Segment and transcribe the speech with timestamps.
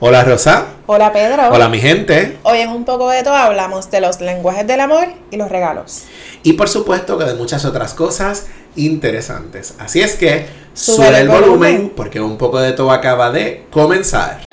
[0.00, 0.66] Hola Rosa.
[0.86, 1.48] Hola Pedro.
[1.50, 2.38] Hola mi gente.
[2.44, 6.04] Hoy en un poco de todo hablamos de los lenguajes del amor y los regalos.
[6.44, 9.74] Y por supuesto que de muchas otras cosas interesantes.
[9.80, 11.92] Así es que Sube sube, el el volumen volumen.
[11.96, 14.44] porque un poco de todo acaba de comenzar.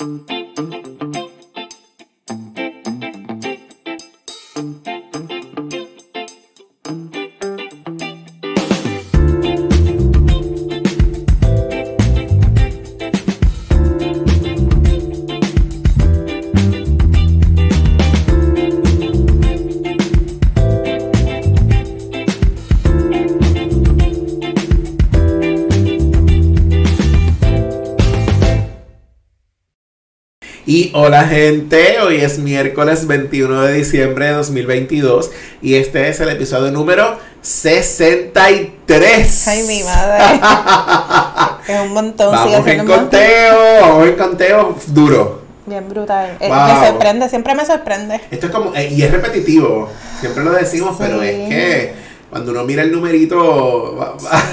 [30.76, 36.28] Y hola gente, hoy es miércoles 21 de diciembre de 2022 y este es el
[36.28, 39.48] episodio número 63.
[39.48, 40.42] Ay, mi madre.
[41.70, 42.30] es un montón.
[42.30, 45.44] Vamos en conteo, vamos en conteo duro.
[45.66, 46.36] Bien brutal.
[46.42, 46.50] Eh.
[46.50, 48.20] Me sorprende, siempre me sorprende.
[48.30, 49.90] Esto es como, eh, y es repetitivo,
[50.20, 51.94] siempre lo decimos, pero es que
[52.36, 53.96] cuando uno mira el numerito...
[53.96, 54.44] va- va-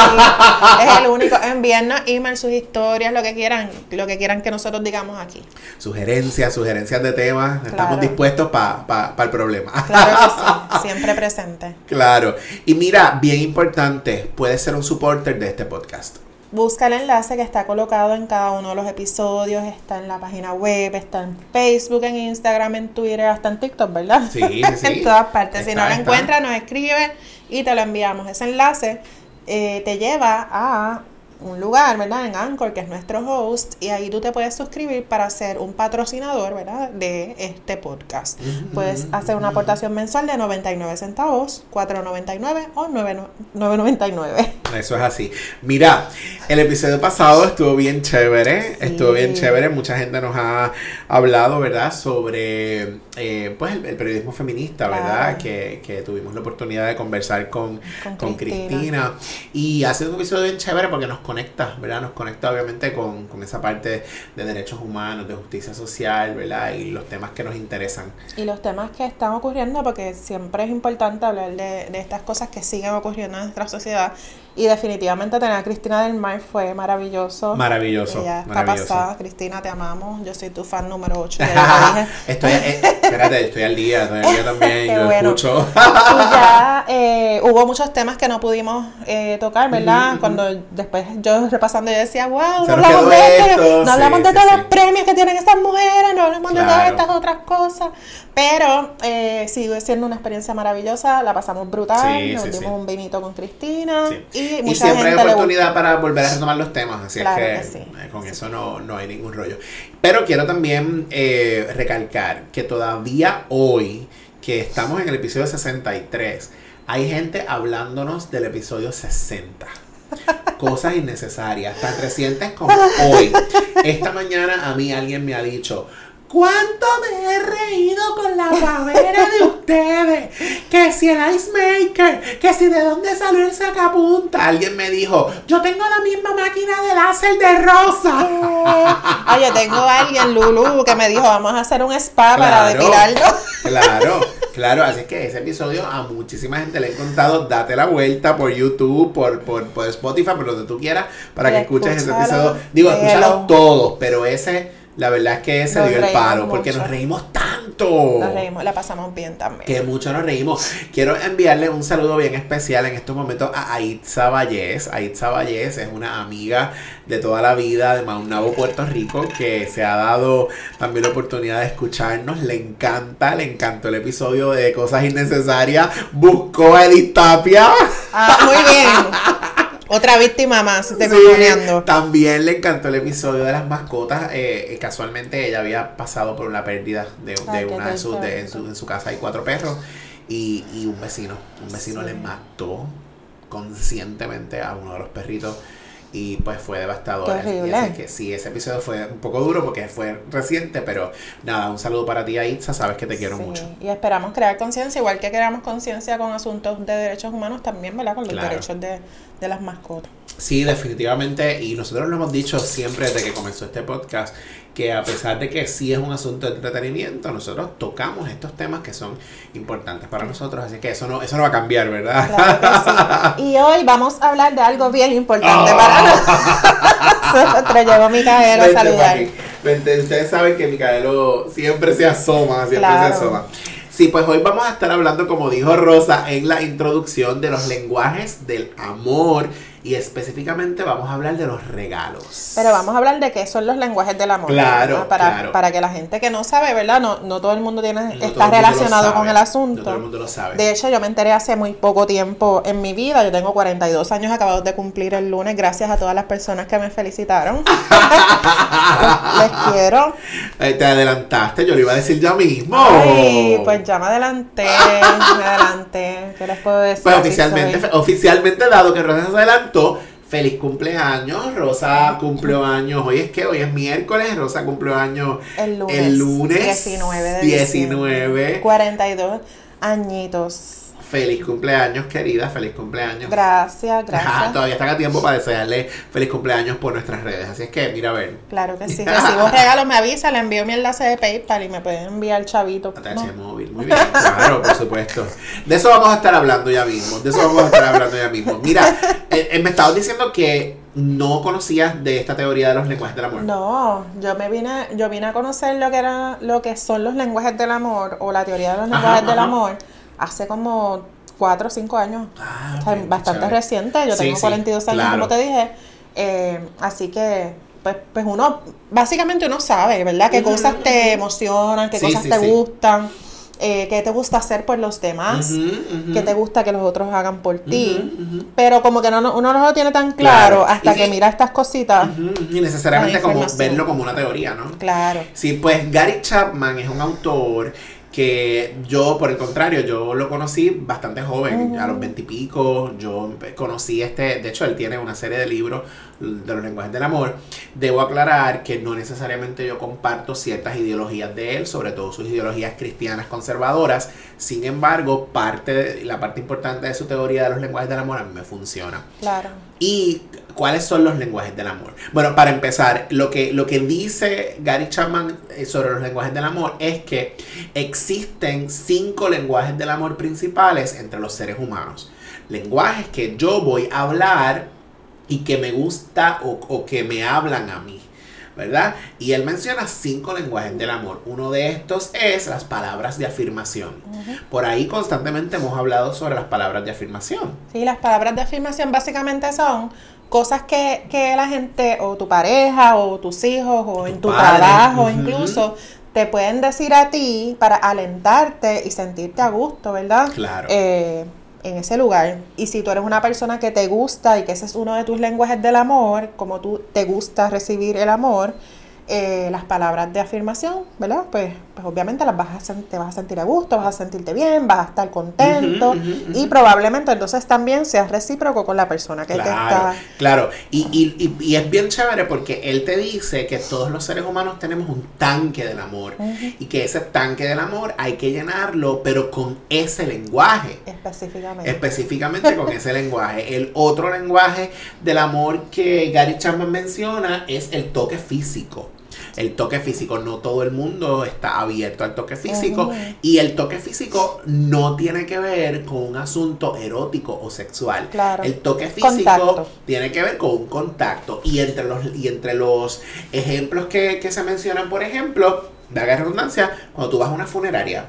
[0.87, 1.35] es el único.
[1.43, 5.42] Envíennos email, sus historias, lo que quieran, lo que quieran que nosotros digamos aquí.
[5.79, 7.67] Sugerencias, sugerencias de temas.
[7.67, 9.73] Estamos dispuestos para el problema.
[9.89, 10.23] Claro que
[10.77, 11.75] sí, siempre presente.
[11.89, 12.37] Claro.
[12.67, 16.19] Y mira, bien importante, puedes ser un supporter de este podcast.
[16.51, 20.19] Busca el enlace que está colocado en cada uno de los episodios, está en la
[20.19, 24.23] página web, está en Facebook, en Instagram, en Twitter, hasta en TikTok, ¿verdad?
[24.31, 25.67] Sí, sí, en todas partes.
[25.67, 27.13] si no lo encuentras, nos escribe
[27.51, 28.29] y te lo enviamos.
[28.29, 29.01] Ese enlace
[29.47, 31.03] eh, te lleva a
[31.41, 32.27] un lugar, ¿verdad?
[32.27, 35.73] En Anchor, que es nuestro host, y ahí tú te puedes suscribir para ser un
[35.73, 36.91] patrocinador, ¿verdad?
[36.91, 38.41] De este podcast.
[38.75, 43.21] Puedes hacer una aportación mensual de 99 centavos, 4.99 o 9
[43.55, 44.53] 9.99.
[44.77, 45.31] Eso es así.
[45.63, 46.09] Mira,
[46.49, 48.75] el episodio pasado estuvo bien chévere.
[48.75, 48.77] Sí.
[48.81, 49.69] Estuvo bien chévere.
[49.69, 50.73] Mucha gente nos ha
[51.09, 51.93] hablado, ¿verdad?
[51.93, 55.39] Sobre eh, pues el, el periodismo feminista, ¿verdad?
[55.39, 58.69] Que, que tuvimos la oportunidad de conversar con, Con con Cristina.
[58.69, 59.13] Cristina.
[59.53, 62.00] Y ha sido un episodio bien chévere porque nos conecta, ¿verdad?
[62.00, 64.02] Nos conecta obviamente con, con esa parte
[64.34, 66.72] de derechos humanos, de justicia social, ¿verdad?
[66.72, 68.14] Y los temas que nos interesan.
[68.39, 72.48] Y los temas que están ocurriendo, porque siempre es importante hablar de, de estas cosas
[72.48, 74.14] que siguen ocurriendo en nuestra sociedad.
[74.58, 77.55] Y definitivamente tener a Cristina del Mar fue maravilloso.
[77.55, 78.20] Maravilloso.
[78.23, 78.89] Ella está maravilloso.
[78.89, 79.17] pasada.
[79.17, 80.27] Cristina, te amamos.
[80.27, 81.39] Yo soy tu fan número 8.
[81.39, 82.13] Ya lo dije.
[82.27, 84.70] estoy, eh, espérate, estoy al día, estoy al día también.
[84.89, 85.29] Qué yo bueno.
[85.29, 85.64] escucho.
[85.77, 90.19] Y ya eh, hubo muchos temas que no pudimos eh, tocar, ¿verdad?
[90.19, 94.23] Cuando después yo repasando, yo decía, wow, Se no hablamos de esto, no sí, hablamos
[94.25, 94.57] de sí, todos sí.
[94.57, 97.90] los premios que tienen estas mujeres, no hablamos de todas estas otras cosas.
[98.35, 103.35] Pero eh, sigue siendo una experiencia maravillosa, la pasamos brutal, nos dimos un vinito con
[103.35, 104.08] Cristina
[104.48, 104.61] Sí.
[104.64, 107.73] y siempre hay gente oportunidad para volver a retomar los temas, así Claro es que
[107.73, 107.91] que, sí.
[107.98, 109.59] eh, con eso no, no hay ningún rollo.
[110.01, 114.07] Pero quiero también eh, recalcar que todavía hoy,
[114.41, 116.51] que estamos en el episodio 63,
[116.87, 119.67] hay gente hablándonos del episodio 60.
[120.58, 123.31] Cosas innecesarias, tan recientes como hoy.
[123.85, 125.87] Esta mañana a mí alguien me ha dicho,
[126.28, 130.28] ¿cuánto me he reído con la pavera de ustedes?
[130.70, 134.46] Que si el ice maker, que si de dónde salió el sacapunta.
[134.46, 138.28] Alguien me dijo, yo tengo la misma máquina de láser de rosa.
[139.31, 142.72] Ah, yo tengo a alguien, Lulu, que me dijo, vamos a hacer un spa para
[142.72, 142.78] Claro.
[142.78, 143.37] depilarlo.
[143.62, 144.20] Claro,
[144.55, 148.50] claro, así que ese episodio a muchísima gente le he contado, date la vuelta por
[148.50, 152.62] YouTube, por, por, por Spotify, por donde tú quieras, para que escuches ese escúchalo, episodio.
[152.72, 153.06] Digo, léelo.
[153.06, 157.32] escúchalos todos, pero ese, la verdad es que Nos dio el paro, porque nos reímos
[157.32, 158.18] tanto.
[158.18, 159.64] Nos reímos, la pasamos bien también.
[159.64, 160.72] Que mucho nos reímos.
[160.92, 164.88] Quiero enviarle un saludo bien especial en estos momentos a Aitza Vallés.
[164.92, 166.72] Aitza Vallés es una amiga
[167.06, 170.48] de toda la vida de Maunabo, Puerto Rico, que se ha dado
[170.78, 172.42] también la oportunidad de escucharnos.
[172.42, 175.90] Le encanta, le encantó el episodio de Cosas Innecesarias.
[176.10, 177.68] Buscó a Edith Tapia.
[178.12, 179.38] Ah, muy bien.
[179.88, 181.17] Otra víctima más, te Sí,
[181.87, 184.31] también le encantó el episodio de las mascotas.
[184.32, 188.40] eh, casualmente ella había pasado por una pérdida de, de Ay, una de sus, de-
[188.40, 189.79] en, su, en su casa hay cuatro perros
[190.29, 191.37] y, y un vecino,
[191.67, 192.06] un vecino Sí.
[192.08, 192.87] le mató
[193.49, 195.56] conscientemente a uno de los perritos
[196.12, 197.31] y pues fue devastador.
[197.31, 197.93] Así horrible.
[197.96, 201.12] que sí, ese episodio fue un poco duro porque fue reciente, pero
[201.44, 203.69] nada, un saludo para ti, Aitza, sabes que te quiero Sí, mucho.
[203.81, 208.14] Y esperamos crear conciencia, igual que creamos conciencia con asuntos de derechos humanos, también, ¿verdad?
[208.14, 208.49] Con los Claro.
[208.49, 209.00] derechos de,
[209.40, 210.10] de las mascotas.
[210.38, 214.34] Sí, definitivamente, y nosotros lo hemos dicho siempre desde que comenzó este podcast,
[214.78, 218.78] que a pesar de que sí es un asunto de entretenimiento, nosotros tocamos estos temas
[218.80, 219.19] que son
[219.54, 222.28] importantes para nosotros, así que eso no, eso no va a cambiar, ¿verdad?
[222.28, 222.66] Claro que
[223.40, 223.42] sí.
[223.50, 225.76] Y hoy vamos a hablar de algo bien importante Oh.
[225.76, 226.02] para
[227.54, 227.84] nosotros.
[227.86, 229.19] Llegó Micaela a saludar.
[229.64, 230.00] Vente.
[230.00, 233.08] Ustedes saben que Micaelo siempre se asoma, siempre Claro.
[233.08, 233.46] se asoma.
[233.90, 237.66] Sí, pues hoy vamos a estar hablando, como dijo Rosa en la introducción, de los
[237.66, 239.48] lenguajes del amor
[239.88, 242.52] y específicamente vamos a hablar de los regalos.
[242.55, 244.50] Pero vamos a hablar de qué son los lenguajes del amor.
[244.50, 245.08] Claro.
[245.08, 245.52] Para, claro.
[245.52, 247.00] para que la gente que no sabe, ¿verdad?
[247.00, 249.79] No, no todo el mundo tiene, No está relacionado con el asunto.
[249.79, 250.56] No todo el mundo lo sabe.
[250.56, 253.25] De hecho, yo me enteré hace muy poco tiempo en mi vida.
[253.25, 256.79] Yo tengo 42 años acabados de cumplir el lunes, gracias a todas las personas que
[256.79, 257.64] me felicitaron.
[259.38, 260.14] Les quiero.
[260.61, 262.76] Eh, te adelantaste, yo lo iba a decir ya mismo.
[262.76, 264.67] Ay, pues ya me adelanté,
[265.38, 266.34] me adelanté.
[266.37, 267.05] ¿Qué les puedo decir?
[267.05, 269.77] Pues oficialmente, oficialmente dado que Rosa se adelantó,
[270.28, 271.54] feliz cumpleaños.
[271.54, 273.04] Rosa cumplió años.
[273.06, 277.40] Hoy es que hoy es miércoles, Rosa cumplió años El lunes, el lunes 19 de
[277.42, 278.60] 19.
[278.60, 279.40] 42
[279.80, 280.75] añitos.
[281.10, 283.30] Feliz cumpleaños, querida, feliz cumpleaños.
[283.30, 284.52] Gracias, Ajá, gracias.
[284.52, 287.48] todavía están a tiempo para desearle feliz cumpleaños por nuestras redes.
[287.48, 288.36] Así es que, mira a ver.
[288.50, 289.04] Claro que sí.
[289.06, 292.92] Recibo regalos, me avisa, le envío mi enlace de PayPal y me pueden enviar chavito.
[292.94, 293.32] ATH No.
[293.52, 295.26] móvil, muy bien, claro, por supuesto.
[295.64, 298.28] De eso vamos a estar hablando ya mismo, de eso vamos a estar hablando ya
[298.28, 298.58] mismo.
[298.62, 298.94] Mira,
[299.40, 303.25] eh, eh, me estabas diciendo que no conocías de esta teoría de los lenguajes del
[303.26, 303.43] amor.
[303.43, 307.14] No, yo me vine, yo vine a conocer lo que era, lo que son los
[307.14, 309.43] lenguajes del amor o la teoría de los Ajá, lenguajes del ajá.
[309.44, 309.79] amor
[310.19, 311.02] hace como
[311.38, 312.26] cuatro o cinco años.
[312.38, 313.56] Ah, O sea, bien, bastante chévere.
[313.56, 315.17] reciente, yo Sí, tengo sí, 42 años, claro.
[315.17, 315.70] como te dije.
[316.17, 318.61] Eh, así que, pues, pues uno,
[318.91, 320.31] básicamente uno sabe, ¿verdad?
[320.32, 322.46] Qué cosas te emocionan, qué Sí, cosas sí, te sí.
[322.50, 323.08] gustan,
[323.60, 326.12] eh, qué te gusta hacer por los demás, ujú.
[326.12, 328.44] qué te gusta que los otros hagan por ti.
[328.55, 330.66] Pero como que no, no- uno no lo tiene tan claro, Claro.
[330.66, 331.10] hasta que sí.
[331.10, 332.08] mira estas cositas.
[332.50, 334.70] Y necesariamente como verlo como una teoría, ¿no?
[334.78, 335.20] Claro.
[335.34, 337.72] Sí, pues Gary Chapman es un autor
[338.12, 344.02] que yo, por el contrario, yo lo conocí bastante joven, a los veintipico, yo conocí
[344.02, 345.82] este, de hecho él tiene una serie de libros
[346.19, 347.37] de los lenguajes del amor.
[347.75, 352.75] Debo aclarar que no necesariamente yo comparto ciertas ideologías de él, sobre todo sus ideologías
[352.78, 357.99] cristianas conservadoras, sin embargo, parte la parte importante de su teoría de los lenguajes del
[357.99, 359.05] amor a mí me funciona.
[359.20, 359.50] Claro.
[359.78, 360.22] ¿Y
[360.58, 361.94] cuáles son los lenguajes del amor?
[362.12, 366.43] Bueno, para empezar, lo que, lo que dice Gary Chapman eh, sobre los lenguajes del
[366.43, 367.37] amor es que
[367.75, 372.10] existen cinco lenguajes del amor principales entre los seres humanos.
[372.49, 374.66] Lenguajes que yo voy a hablar
[375.28, 378.00] y que me gusta o, o que me hablan a mí.
[378.56, 378.96] ¿Verdad?
[379.20, 381.22] Y él menciona cinco lenguajes del amor.
[381.26, 383.90] Uno de estos es las palabras de afirmación.
[384.50, 387.52] Por ahí constantemente hemos hablado sobre las palabras de afirmación.
[387.72, 389.93] Sí, las palabras de afirmación básicamente son
[390.28, 394.58] cosas que, que la gente, o tu pareja, o tus hijos, o en tu padre,
[394.58, 395.75] trabajo incluso,
[396.12, 400.30] te pueden decir a ti para alentarte y sentirte a gusto, ¿verdad?
[400.34, 400.69] Claro.
[400.70, 401.25] Eh,
[401.62, 402.38] en ese lugar.
[402.56, 405.04] Y si tú eres una persona que te gusta y que ese es uno de
[405.04, 408.55] tus lenguajes del amor, como tú te gusta recibir el amor,
[409.08, 411.24] eh, las palabras de afirmación, ¿verdad?
[411.31, 414.34] Pues, pues obviamente las vas a te vas a sentir a gusto, vas a sentirte
[414.34, 415.94] bien, vas a estar contento
[416.34, 419.94] y probablemente entonces también seas recíproco con la persona que te Claro, está...
[420.19, 420.50] claro.
[420.70, 424.24] Y, y, y, y es bien chévere porque él te dice que todos los seres
[424.24, 426.15] humanos tenemos un tanque del amor.
[426.58, 430.81] Y que ese tanque del amor hay que llenarlo, pero con ese lenguaje.
[430.86, 431.70] Específicamente.
[431.70, 433.56] Específicamente con ese lenguaje.
[433.56, 434.70] El otro lenguaje
[435.03, 438.91] del amor que Gary Chapman menciona es el toque físico.
[439.36, 442.91] El toque físico, no todo el mundo está abierto al toque físico.
[443.22, 448.08] Y el toque físico no tiene que ver con un asunto erótico o sexual.
[448.10, 448.43] Claro.
[448.44, 449.69] El toque físico Contacto.
[449.86, 451.41] tiene que ver con un contacto.
[451.44, 456.70] Y entre los, y entre los ejemplos que, que se mencionan, por ejemplo, da redundancia,
[456.93, 458.06] cuando tú vas a una funeraria,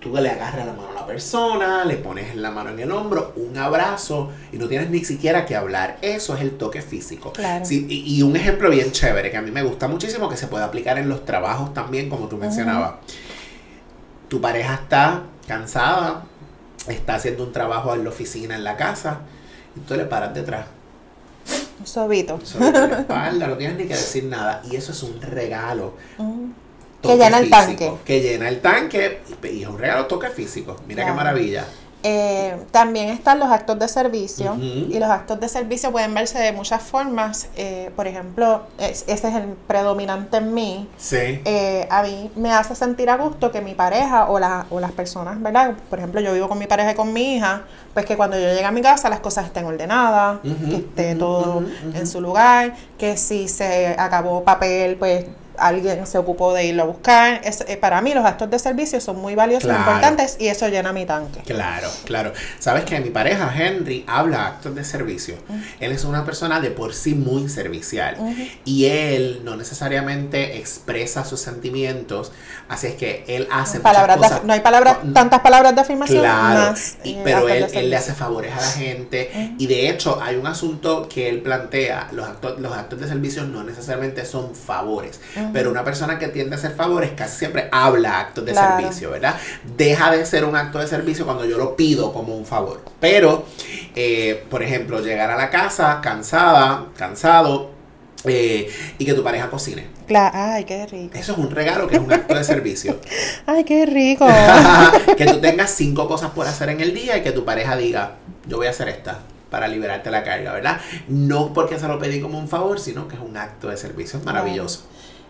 [0.00, 3.34] tú le agarras la mano a la persona, le pones la mano en el hombro,
[3.36, 5.98] un abrazo, y no tienes ni siquiera que hablar.
[6.00, 7.32] Eso es el toque físico.
[7.32, 7.64] Claro.
[7.64, 10.46] Sí, y, y un ejemplo bien chévere que a mí me gusta muchísimo, que se
[10.46, 12.94] puede aplicar en los trabajos también, como tú mencionabas.
[14.28, 16.24] Tu pareja está cansada,
[16.88, 19.20] está haciendo un trabajo en la oficina, en la casa,
[19.76, 20.66] y tú le paras detrás.
[21.78, 22.38] Un sobito.
[22.44, 24.62] Sobre la espalda, no tienes ni que decir nada.
[24.70, 25.94] Y eso es un regalo.
[27.00, 27.92] Toque Que llena el físico, tanque.
[28.04, 29.20] Que llena el tanque
[29.52, 30.76] y es un regalo toque físico.
[30.86, 31.64] Mira qué maravilla.
[32.02, 36.50] Eh, también están los actos de servicio y los actos de servicio pueden verse de
[36.52, 37.48] muchas formas.
[37.56, 40.88] Eh, por ejemplo, es- ese es el predominante en mí.
[40.96, 41.42] Sí.
[41.44, 44.92] Eh, a mí me hace sentir a gusto que mi pareja o, la, o las
[44.92, 45.74] personas, ¿verdad?
[45.90, 48.46] Por ejemplo, yo vivo con mi pareja y con mi hija, pues que cuando yo
[48.46, 50.38] llegue a mi casa las cosas estén ordenadas,
[50.70, 55.26] que esté todo en su lugar, que si se acabó papel, pues
[55.60, 57.40] alguien se ocupó de irlo a buscar.
[57.44, 59.82] Es- eh, para mí los actos de servicio son muy valiosos e Claro.
[59.92, 61.40] importantes y eso llena mi tanque.
[61.40, 62.32] Claro, claro.
[62.58, 65.36] Sabes que mi pareja Henry habla actos de servicio.
[65.80, 68.16] Él es una persona de por sí muy servicial
[68.64, 72.32] y él no necesariamente expresa sus sentimientos,
[72.68, 74.46] así es que él hace Palabras de muchas cosas.
[74.46, 76.96] no hay palabras, No- tantas palabras de afirmación Claro, más.
[77.04, 80.36] y- pero de él, él le hace favores a la gente y de hecho hay
[80.36, 85.20] un asunto que él plantea, los actos, los actos de servicio no necesariamente son favores,
[85.52, 88.76] pero una persona que tiende a hacer favores casi siempre habla actos de Claro.
[88.80, 89.36] servicio, ¿verdad?
[89.76, 93.44] Deja de ser un acto de servicio cuando yo lo pido como un favor, pero,
[93.94, 97.70] eh, por ejemplo, llegar a la casa cansada, cansado,
[98.24, 99.86] eh, y que tu pareja cocine.
[100.06, 101.16] Cla- Ay, qué rico.
[101.16, 102.98] Eso es un regalo que es un acto de servicio.
[103.46, 104.26] Ay, qué rico.
[105.16, 108.16] que tú tengas cinco cosas por hacer en el día y que tu pareja diga,
[108.46, 110.80] yo voy a hacer esta para liberarte la carga, ¿verdad?
[111.08, 114.18] No porque se lo pedí como un favor, sino que es un acto de servicio.
[114.18, 114.82] Es maravilloso.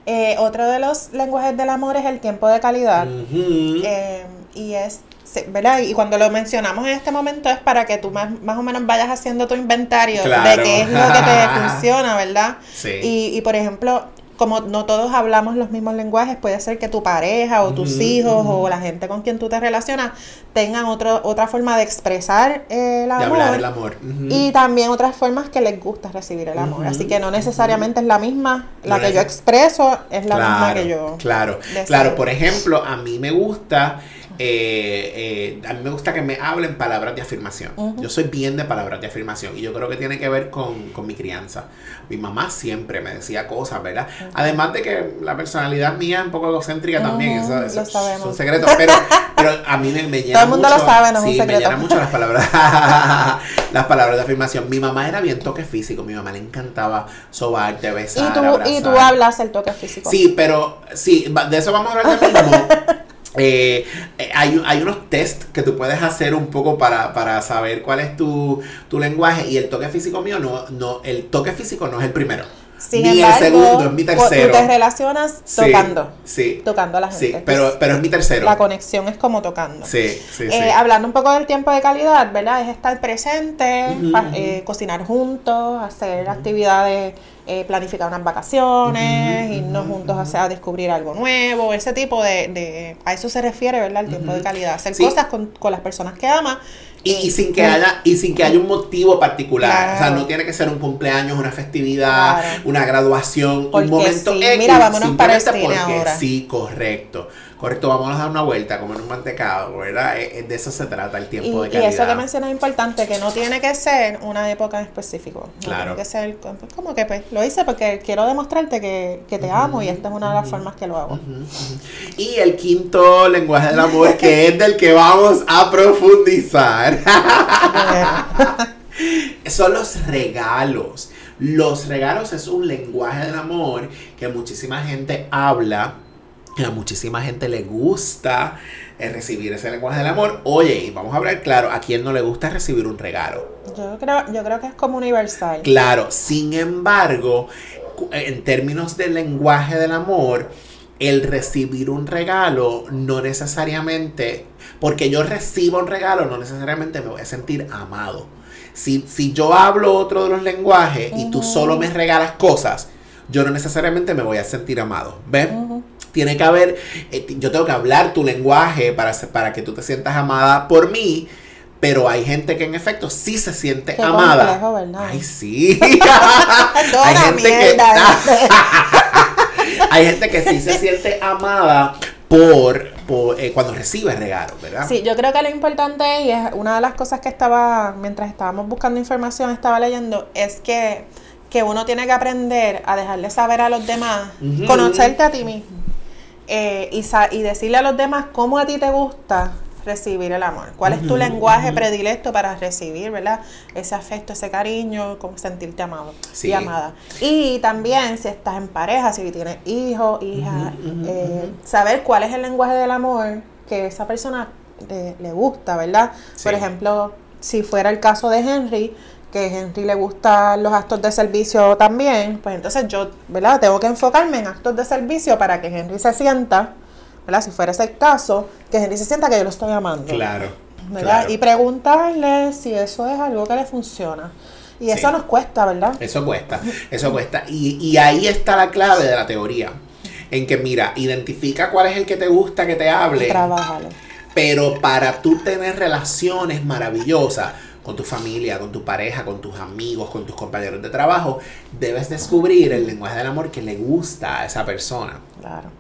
[0.07, 3.07] Eh, otro de los lenguajes del amor es el tiempo de calidad.
[3.33, 5.01] Eh, y es,
[5.49, 5.81] ¿verdad?
[5.81, 8.85] Y cuando lo mencionamos en este momento es para que tú más, más o menos
[8.87, 10.57] vayas haciendo tu inventario Claro.
[10.57, 12.57] de qué es lo que te funciona, ¿verdad?
[12.73, 12.91] Sí.
[13.03, 14.07] Y, y por ejemplo,
[14.41, 18.47] como no todos hablamos los mismos lenguajes, puede ser que tu pareja o tus hijos
[18.49, 20.13] o la gente con quien tú te relacionas
[20.55, 23.39] tengan otro, otra forma de expresar eh, el de amor.
[23.39, 23.99] hablar el amor.
[24.31, 26.87] Y también otras formas que les gusta recibir el amor.
[26.87, 30.57] Así que no necesariamente es la misma, la No que yo expreso es la misma
[30.57, 31.17] claro, que yo.
[31.19, 31.85] Claro, deseo.
[31.85, 32.15] claro.
[32.15, 34.01] Por ejemplo, a mí me gusta,
[34.43, 37.73] eh, eh, a mí me gusta que me hablen palabras de afirmación.
[37.99, 40.89] Yo soy bien de palabras de afirmación y yo creo que tiene que ver con,
[40.93, 41.65] con mi crianza.
[42.09, 44.07] Mi mamá siempre me decía cosas, ¿verdad?
[44.33, 48.21] Además de que la personalidad mía es un poco egocéntrica también, eso, lo eso es
[48.25, 48.95] un secreto, pero,
[49.37, 51.31] pero a mí me, me llena Todo el mundo lo mucho- sabe, no es un
[51.33, 51.59] sí, secreto.
[51.61, 52.49] me llena mucho las palabras,
[53.73, 54.71] las palabras de afirmación.
[54.71, 58.83] Mi mamá era bien toque físico, mi mamá le encantaba sobarte, besar, Y tú, y
[58.83, 60.09] tú hablas el toque físico.
[60.11, 62.69] Sí, pero sí, de eso vamos a hablar mismo.
[63.37, 63.87] Eh,
[64.35, 68.17] hay, hay unos test que tú puedes hacer un poco para, para saber cuál es
[68.17, 72.07] tu, tu lenguaje y el toque físico mío no, no, el toque físico no es
[72.07, 72.45] el primero.
[72.81, 74.47] Sin ni embargo, el segundo, es mi tercero.
[74.47, 77.27] Tú te relacionas Sí, tocando, Sí, tocando a la gente.
[77.27, 78.45] sí, pero, pero es mi tercero.
[78.47, 79.85] la conexión es como tocando.
[79.87, 80.57] Sí, sí, sí.
[80.57, 82.63] Eh, hablando un poco del tiempo de calidad, ¿verdad?
[82.63, 83.97] Es estar presente,
[84.35, 87.15] eh, cocinar juntos, hacer actividades,
[87.47, 92.23] eh, planificar unas vacaciones, Ujú, irnos ujú, juntos hacia- a descubrir algo nuevo, ese tipo
[92.23, 94.05] de, de- A eso se refiere, ¿verdad?
[94.05, 94.75] El tiempo de calidad.
[94.75, 95.03] Hacer Sí.
[95.05, 96.61] cosas con, con las personas que ama.
[97.03, 100.27] Y, y sin que haya y sin que haya un motivo particular, o sea, no
[100.27, 102.63] tiene que ser un cumpleaños, una festividad, Claro.
[102.67, 104.43] una graduación, Porque un momento sí.
[104.43, 106.19] X, Mira, vámonos para el cine porque ahora.
[106.19, 107.29] Sí, correcto.
[107.61, 110.19] Correcto, vamos a dar una vuelta como en un mantecado, ¿verdad?
[110.19, 111.93] Eh, eh, De eso se trata el Y, tiempo de y calidad.
[111.93, 115.51] eso que mencionas es importante, que no tiene que ser una época en específico.
[115.57, 115.83] No Claro.
[115.95, 116.39] tiene que ser
[116.75, 120.15] como que pues, lo hice porque quiero demostrarte que, que te amo y esta es
[120.15, 121.19] una de las formas que lo hago.
[122.17, 126.99] Y el quinto lenguaje del amor, que es del que vamos a profundizar,
[129.47, 131.11] son los regalos.
[131.39, 133.89] Los regalos es un lenguaje del amor
[134.19, 135.95] que muchísima gente habla,
[136.61, 138.59] que a muchísima gente le gusta
[138.99, 140.41] eh, recibir ese lenguaje del amor.
[140.45, 143.49] Oye, y vamos a hablar claro, ¿a quién no le gusta recibir un regalo?
[143.77, 145.63] Yo creo, yo creo que es como universal.
[145.63, 147.49] Claro, sin embargo,
[147.97, 150.51] cu- en términos del lenguaje del amor,
[150.99, 154.45] el recibir un regalo no necesariamente,
[154.81, 158.27] porque yo recibo un regalo, no necesariamente me voy a sentir amado.
[158.75, 162.89] Si, si yo hablo otro de los lenguajes y tú solo me regalas cosas,
[163.31, 165.19] yo no necesariamente me voy a sentir amado.
[165.27, 165.49] ¿Ves?
[166.13, 166.77] Tiene que haber,
[167.13, 170.91] eh, yo tengo que hablar tu lenguaje para, para que tú te sientas amada por
[170.91, 171.29] mí,
[171.79, 174.61] pero hay gente que en efecto sí se siente Qué amada.
[174.99, 175.79] Ay, sí.
[177.41, 177.77] Que
[179.91, 181.95] hay gente que sí se siente amada
[182.29, 184.87] por, por eh, cuando recibe regalos, ¿verdad?
[184.89, 188.31] Sí, yo creo que lo importante, y es una de las cosas que estaba, mientras
[188.31, 191.05] estábamos buscando información, estaba leyendo, es que,
[191.51, 194.31] que uno tiene que aprender a dejarle saber a los demás,
[194.67, 195.77] conocerte a ti mismo,
[196.47, 199.53] eh, y, sa- y decirle a los demás cómo a ti te gusta
[199.85, 203.41] recibir el amor, cuál es tu lenguaje predilecto para recibir, ¿verdad?
[203.75, 206.49] Ese afecto, ese cariño, como sentirte amado Sí.
[206.49, 206.93] y amada.
[207.21, 210.43] Y también si estás en pareja, si tienes hijos, ujú,
[211.07, 214.49] eh, saber cuál es el lenguaje del amor que esa persona
[214.89, 216.13] le, le gusta, ¿verdad?
[216.43, 218.95] Por ejemplo, si fuera el caso de Henry,
[219.33, 223.61] que Henry le gustan los actos de servicio también, pues entonces yo, ¿verdad?
[223.61, 226.75] Tengo que enfocarme en actos de servicio para que Henry se sienta,
[227.27, 227.43] ¿verdad?
[227.43, 230.13] Si fuera ese el caso, que Henry se sienta que yo lo estoy amando.
[230.13, 230.49] Claro.
[230.89, 231.03] ¿verdad?
[231.21, 231.31] claro.
[231.33, 234.33] Y preguntarle si eso es algo que le funciona.
[234.81, 234.91] Y Sí.
[234.93, 235.95] eso nos cuesta, ¿verdad?
[236.01, 236.59] Eso cuesta,
[236.91, 237.45] eso cuesta.
[237.49, 239.71] Y, y ahí está la clave de la teoría.
[240.31, 243.27] En que, mira, identifica cuál es el que te gusta que te hable.
[243.27, 243.89] Trabájalo.
[244.33, 250.11] Pero para tú tener relaciones maravillosas con tu familia, con tu pareja, con tus amigos,
[250.11, 251.39] con tus compañeros de trabajo,
[251.79, 255.21] debes descubrir el lenguaje del amor que le gusta a esa persona.
[255.41, 255.71] Claro.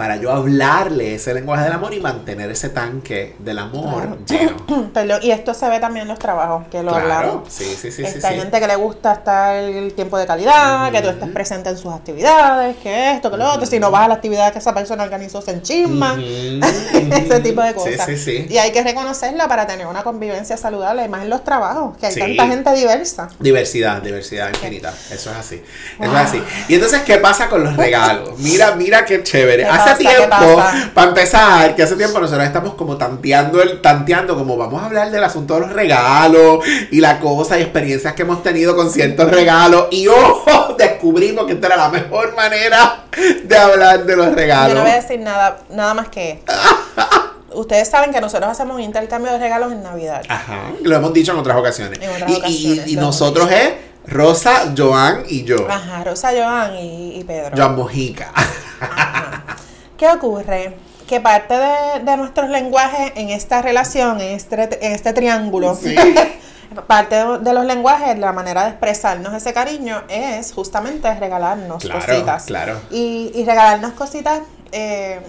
[0.00, 4.56] Para yo hablarle ese lenguaje del amor y mantener ese tanque del amor lleno.
[5.22, 7.52] Y esto se ve también en los trabajos, que lo Claro, hablamos.
[7.52, 8.36] sí, sí, sí, sí, Esta sí.
[8.36, 11.92] gente que le gusta estar el tiempo de calidad, que tú estés presente en sus
[11.92, 13.66] actividades, que esto, que lo otro.
[13.66, 16.14] Si no vas a la actividad que esa persona organizó, se enchisma.
[16.14, 16.22] Ujú,
[17.12, 18.06] Ese tipo de cosas.
[18.06, 18.46] Sí, sí, sí.
[18.48, 22.14] Y hay que reconocerla para tener una convivencia saludable, más en los trabajos, que hay
[22.14, 22.20] Sí.
[22.20, 23.28] tanta gente diversa.
[23.38, 24.94] Diversidad, diversidad infinita.
[25.10, 25.62] Eso es así.
[26.00, 26.42] Eso es así.
[26.68, 28.38] Y entonces, ¿qué pasa con los regalos?
[28.38, 29.64] Mira, mira qué chévere.
[29.64, 30.62] ¿Qué tiempo,
[30.94, 35.10] para empezar, que hace tiempo nosotros estamos como tanteando, el, tanteando, como vamos a hablar
[35.10, 39.30] del asunto de los regalos y la cosa y experiencias que hemos tenido con ciertos
[39.30, 39.88] regalos.
[39.90, 43.04] Y ojo, descubrimos que esta era la mejor manera
[43.44, 44.74] de hablar de los Yo regalos.
[44.74, 46.52] no voy a decir nada, nada más que esto.
[47.52, 50.22] Ustedes saben que nosotros hacemos un intercambio de regalos en Navidad.
[50.28, 51.98] Ajá, lo hemos dicho en otras ocasiones.
[52.00, 53.72] En otras y, ocasiones, y nosotros es
[54.06, 55.66] Rosa, Joan y yo.
[55.68, 57.56] Ajá, Rosa, Joan y, y Pedro.
[57.56, 58.32] Joan Mojica.
[60.00, 60.76] ¿Qué ocurre?
[61.06, 65.94] Que parte de, de nuestros lenguajes en esta relación, en este, en este triángulo, Sí.
[66.86, 72.00] parte de, de los lenguajes, la manera de expresarnos ese cariño es justamente regalarnos Claro,
[72.06, 72.44] cositas.
[72.44, 72.80] claro.
[72.90, 74.40] Y, y regalarnos cositas,
[74.72, 75.20] eh,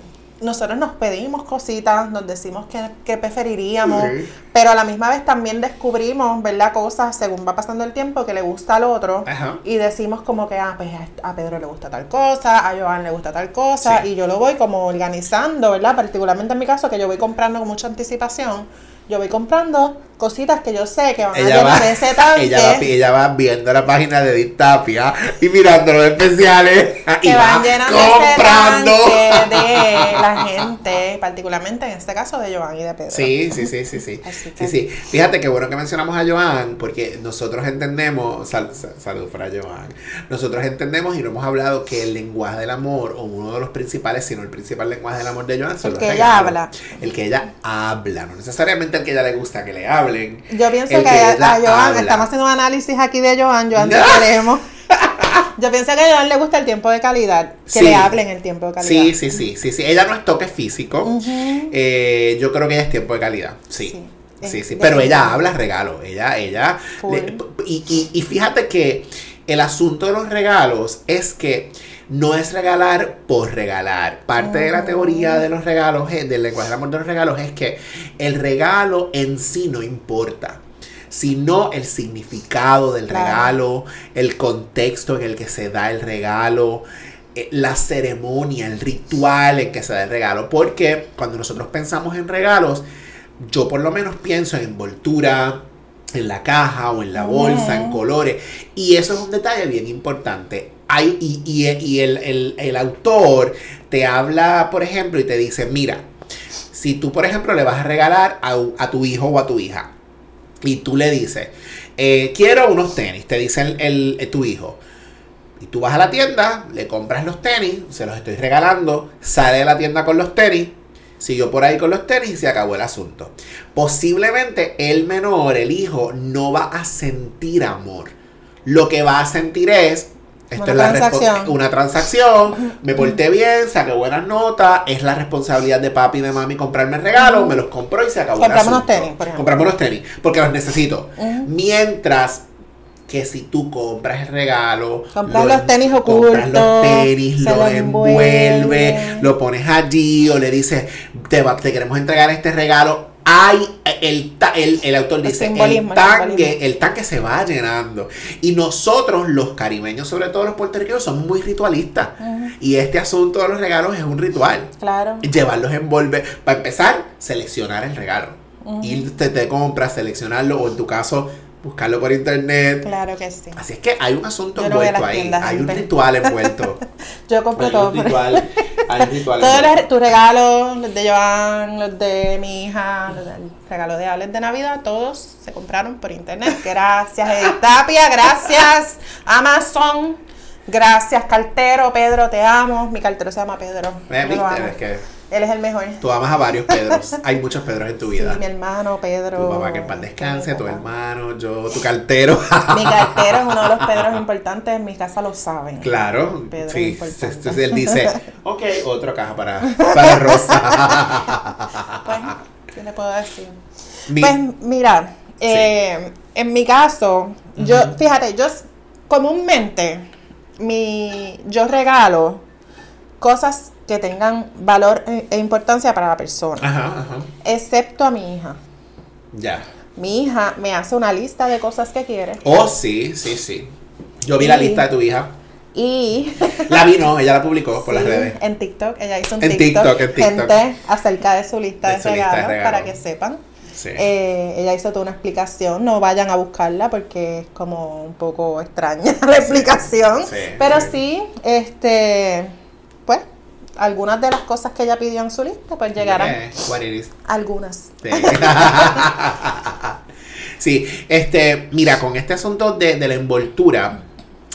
[0.41, 4.29] nosotros nos pedimos cositas, nos decimos que, que preferiríamos, Sí.
[4.53, 6.74] pero a la misma vez también descubrimos, ¿verdad?
[6.74, 9.60] Cosas según va pasando el tiempo que le gusta al otro Ajá.
[9.63, 10.89] y decimos como que, ah, pues
[11.24, 14.09] a- a Pedro le gusta tal cosa, a Joan le gusta tal cosa, Sí.
[14.09, 15.96] y yo lo voy como organizando, ¿verdad?
[15.96, 18.65] Particularmente en mi caso, que yo voy comprando con mucha anticipación,
[19.11, 22.43] yo voy comprando cositas que yo sé que van a Ella va, llenar ese tanque.
[22.43, 27.19] ella, va, ella va viendo la página de Edith Tapia y mirando los especiales y
[27.21, 28.91] que va van llenando comprando.
[28.91, 33.09] ese de la gente, particularmente en este caso de Joan y de Pedro.
[33.09, 34.21] Sí, sí, sí, sí, sí.
[34.24, 34.87] Así Sí, que- sí.
[34.89, 39.87] Fíjate que bueno que mencionamos a Joan, porque nosotros entendemos, sal- sal- salud para Joan,
[40.29, 43.69] nosotros entendemos y lo hemos hablado que el lenguaje del amor, o uno de los
[43.69, 46.69] principales, sino el principal lenguaje del amor de Joan, son El los que ella habla.
[47.01, 50.44] El que ella habla, no necesariamente el que ella le gusta que le hablen.
[50.51, 52.00] Yo pienso que, que a ella Joan, habla.
[52.01, 54.05] estamos haciendo un análisis aquí de Joan, Joan te No.
[54.20, 54.59] queremos.
[55.57, 57.81] Yo pienso que a Joan le gusta el tiempo de calidad, que Sí.
[57.85, 58.90] le hablen el tiempo de calidad.
[59.03, 59.83] Sí, sí, sí, sí, sí.
[59.85, 61.20] Ella no es toque físico.
[61.72, 63.53] Eh, yo creo que ella es tiempo de calidad.
[63.70, 63.90] Sí.
[63.90, 64.03] Sí.
[64.50, 64.75] Sí, Es sí.
[64.75, 66.01] Pero ella habla regalo.
[66.03, 66.79] Ella, ella.
[67.00, 67.16] Full.
[67.16, 67.35] le-
[67.68, 69.05] y, y- y fíjate que
[69.46, 71.72] el asunto de los regalos es que
[72.11, 74.19] no es regalar por regalar.
[74.25, 77.39] Parte de la teoría de los regalos, es- del lenguaje del amor de los regalos,
[77.39, 77.77] es que
[78.19, 80.59] el regalo en sí no importa.
[81.09, 83.25] Sino el significado del Claro.
[83.25, 86.83] regalo, el contexto en el que se da el regalo,
[87.35, 90.50] eh, la ceremonia, el ritual en que se da el regalo.
[90.50, 92.83] Porque cuando nosotros pensamos en regalos,
[93.50, 95.63] yo por lo menos pienso en envoltura,
[96.13, 98.41] en la caja o en la bolsa, en colores.
[98.75, 100.71] Y eso es un detalle bien importante.
[100.99, 103.55] Y el, autor
[103.89, 106.01] te habla, por ejemplo, y te dice, mira,
[106.71, 109.91] si tú, por ejemplo, le vas a regalar a, tu hijo o a tu hija,
[110.63, 111.49] y tú le dices,
[111.97, 114.77] eh, quiero unos tenis, te dice el, el- eh, tu hijo.
[115.59, 119.59] Y tú vas a la tienda, le compras los tenis, se los estoy regalando, sale
[119.59, 120.69] de la tienda con los tenis,
[121.19, 123.31] siguió por ahí con los tenis y se acabó el asunto.
[123.75, 128.09] Posiblemente el menor, el hijo, no va a sentir amor.
[128.65, 130.09] Lo que va a sentir es,
[130.51, 131.50] esto Una es transacción.
[131.50, 136.31] una transacción, me porté bien, saqué buenas notas, es la responsabilidad de papi y de
[136.31, 139.35] mami comprarme el regalo, me los compró y se acabó Compramos unos tenis, por ejemplo.
[139.37, 141.09] Compramos unos tenis, porque los necesito.
[141.48, 142.44] Mientras
[143.07, 147.55] que si tú compras el regalo, Compras lo- los tenis compras los ocultos, tenis, lo
[147.57, 149.18] lo envuelve, envuelve.
[149.22, 150.85] lo pones allí o le dices,
[151.29, 153.10] te, va- te queremos entregar este regalo.
[153.24, 153.60] Hay
[154.01, 158.10] el, ta- el, el autor El dice, el el tanque, el tanque se va llenando.
[158.42, 162.10] Y nosotros, los caribeños, sobre todo los puertorriqueños, somos muy ritualistas.
[162.60, 164.68] Y este asunto de los regalos es un ritual.
[164.79, 165.20] Claro.
[165.22, 166.24] Llevarlos envolver.
[166.44, 168.29] Para empezar, seleccionar el regalo.
[168.66, 168.84] Ujú.
[168.84, 171.29] Irte te compras, seleccionarlo, o en tu caso,
[171.63, 172.83] buscarlo por internet.
[172.83, 173.51] Claro que sí.
[173.55, 176.79] Así es que hay un asunto envuelto ahí, tiendas, hay un ritual envuelto.
[177.29, 177.89] Yo compro Hay todo.
[177.91, 178.50] un ritual,
[178.89, 179.47] Hay rituales.
[179.47, 184.05] Todos los- tus regalos, los de Joan, los de mi hija, los del regalo de
[184.05, 186.57] Alex de Navidad, todos se compraron por internet.
[186.63, 190.17] Gracias, Edith Tapia, gracias, Amazon,
[190.67, 192.89] gracias, cartero, Pedro, te amo.
[192.91, 193.93] Mi cartero se llama Pedro.
[194.09, 194.67] Lo ¿viste?
[194.69, 195.00] Es que
[195.31, 195.85] Él es el mejor.
[196.01, 197.15] tú amas a varios Pedros.
[197.24, 198.33] Hay muchos Pedros en tu vida.
[198.33, 199.37] Sí, mi hermano, Pedro.
[199.37, 202.37] tu papá que en paz descanse, tu hermano, yo, tu cartero.
[202.75, 205.77] Mi cartero es uno de los Pedros importantes, en mi casa lo saben.
[205.79, 206.98] Claro, Pedro es sí.
[207.01, 208.09] Entonces él dice,
[208.44, 209.61] ok, otra caja para,
[209.96, 212.01] para Rosa.
[212.05, 212.17] Pues,
[212.75, 213.48] ¿qué le puedo decir?
[214.09, 218.48] Mi- Pues mira, eh, en mi caso, yo, fíjate, yo
[219.07, 220.00] comúnmente,
[220.59, 222.39] mi, yo regalo
[223.20, 227.15] cosas que tengan valor e, e importancia para la persona, Ajá, ajá.
[227.43, 228.55] excepto a mi hija.
[229.33, 229.61] Ya.
[229.97, 233.67] Mi hija me hace una lista de cosas que quiere Oh, sí, sí, sí.
[234.25, 235.27] Yo vi la lista de tu hija.
[235.73, 236.33] y
[236.69, 238.35] La vi, no, ella la publicó por las redes.
[238.41, 240.49] En TikTok, ella hizo un En TikTok, TikTok, en TikTok.
[240.49, 242.71] gente acerca de su lista De de, su lista de regalos, regalos.
[242.71, 243.37] para que sepan.
[243.75, 243.89] Sí.
[243.91, 248.61] Eh, ella hizo toda una explicación, no vayan a buscarla porque es como un poco
[248.61, 250.23] extraña la explicación.
[250.25, 251.23] Sí, pero sí.
[251.43, 252.47] este,
[253.81, 256.51] algunas de las cosas que ella pidió en su lista, pues llegarán.
[256.51, 257.09] Is.
[257.27, 257.89] Algunas.
[258.01, 258.09] Sí.
[260.57, 264.03] Sí, este, mira, con este asunto de, de la envoltura,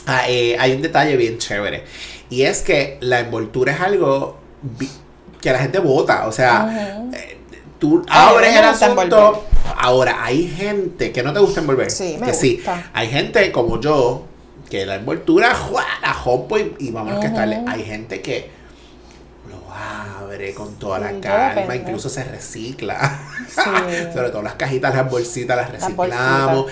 [0.07, 1.83] ah, eh, hay un detalle bien chévere.
[2.31, 4.39] Y es que la envoltura es algo
[5.41, 6.29] que la gente vota.
[6.29, 7.39] O sea, eh,
[7.81, 9.03] tú abres el asunto.
[9.03, 9.41] envolver.
[9.79, 11.91] Ahora, hay gente que no te gusta envolver.
[11.91, 12.55] Sí, me que sí.
[12.59, 12.89] gusta.
[12.93, 14.27] Hay gente como yo
[14.71, 15.85] que la envoltura, ¡juá!
[16.03, 17.35] la jompo y, y vámonos que Ujú.
[17.35, 17.62] estarle.
[17.67, 18.49] Hay gente que
[19.77, 23.19] abre con toda Sí, la calma, incluso se recicla.
[23.49, 23.61] Sí.
[24.12, 26.67] Sobre todo las cajitas, las bolsitas, las reciclamos.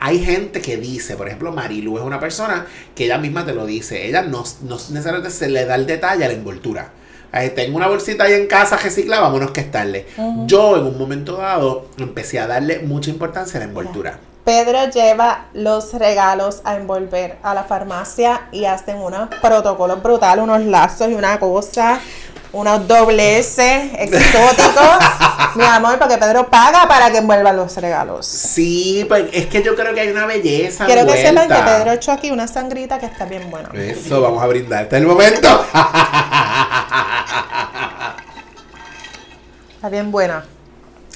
[0.00, 3.66] Hay gente que dice, por ejemplo, Marilu es una persona que ella misma te lo
[3.66, 4.06] dice.
[4.06, 6.90] Ella no, no necesariamente se le da el detalle a la envoltura.
[7.32, 10.06] Eh, tengo una bolsita ahí en casa reciclada, vámonos que estarle.
[10.16, 10.46] Ujú.
[10.46, 14.18] Yo en un momento dado empecé a darle mucha importancia a la envoltura.
[14.44, 20.64] Pedro lleva los regalos a envolver a la farmacia y hacen unos protocolos brutales, unos
[20.64, 22.00] lazos y una cosa,
[22.52, 24.98] unos dobleces exóticos.
[25.54, 28.26] Mi amor, porque Pedro paga para que envuelvan los regalos.
[28.26, 30.86] Sí, pues es que yo creo que hay una belleza.
[30.86, 31.54] Quiero que sepan que.
[31.54, 33.68] Pedro echó aquí una sangrita que está bien buena.
[33.74, 34.84] Eso, vamos a brindar.
[34.84, 35.66] Este es el momento.
[39.74, 40.44] Está bien buena.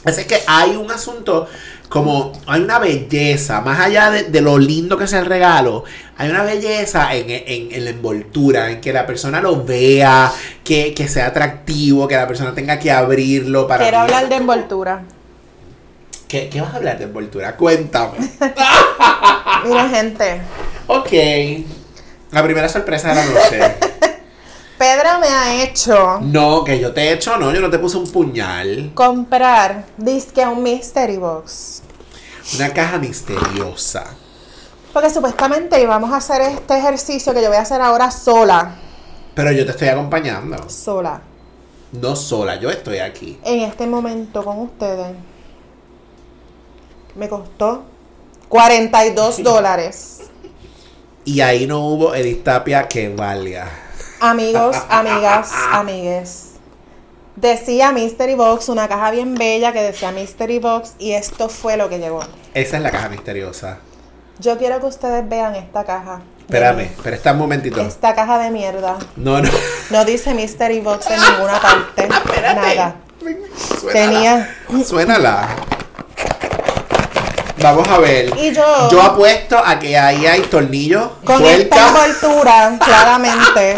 [0.05, 1.49] Así que hay un asunto
[1.89, 5.85] como, hay una belleza, más allá de, de lo lindo que sea el regalo,
[6.17, 10.33] hay una belleza en, en- en la envoltura, en que la persona lo vea,
[10.65, 13.85] que, que sea atractivo, que la persona tenga que abrirlo para...
[13.85, 15.03] Quiero mí hablar de es envoltura.
[16.29, 17.55] ¿Qué, qué vas a hablar de envoltura?
[17.57, 18.19] Cuéntame.
[19.65, 20.41] Mira, gente.
[20.87, 21.13] ok.
[22.33, 23.61] La primera sorpresa de la noche.
[24.85, 27.97] Pedro me ha hecho No, que yo te he hecho, no, yo no te puse
[27.97, 28.91] un puñal.
[28.93, 31.83] comprar disque un mystery box.
[32.57, 34.05] Una caja misteriosa.
[34.93, 38.75] Porque supuestamente íbamos a hacer este ejercicio que yo voy a hacer ahora sola.
[39.35, 40.69] Pero yo te estoy acompañando.
[40.69, 41.23] Sola.
[41.93, 43.39] No sola, yo estoy aquí.
[43.43, 45.17] En este momento con ustedes.
[47.15, 47.85] Me costó
[48.51, 50.25] 42 dólares.
[51.25, 53.81] Y ahí no hubo Edith Tapia que valga.
[54.31, 56.51] Amigos, amigas, amigues.
[57.37, 61.89] Decía Mystery Box, una caja bien bella que decía Mystery Box y esto fue lo
[61.89, 62.21] que llegó.
[62.55, 63.79] Esa es la caja misteriosa.
[64.39, 66.23] Yo quiero que ustedes vean esta caja.
[66.41, 67.81] Espérame, pero está un momentito.
[67.81, 68.97] Esta caja de mierda.
[69.17, 69.51] No, no.
[69.91, 72.09] No dice Mystery Box en ninguna parte.
[72.43, 72.95] Nada.
[73.81, 73.93] Suénala.
[73.93, 75.49] Tenía- Suénala.
[77.61, 78.37] Vamos a ver.
[78.39, 81.89] Y yo- Yo apuesto a que ahí hay tornillos, Con esta tuercas.
[82.21, 83.77] envoltura, claramente.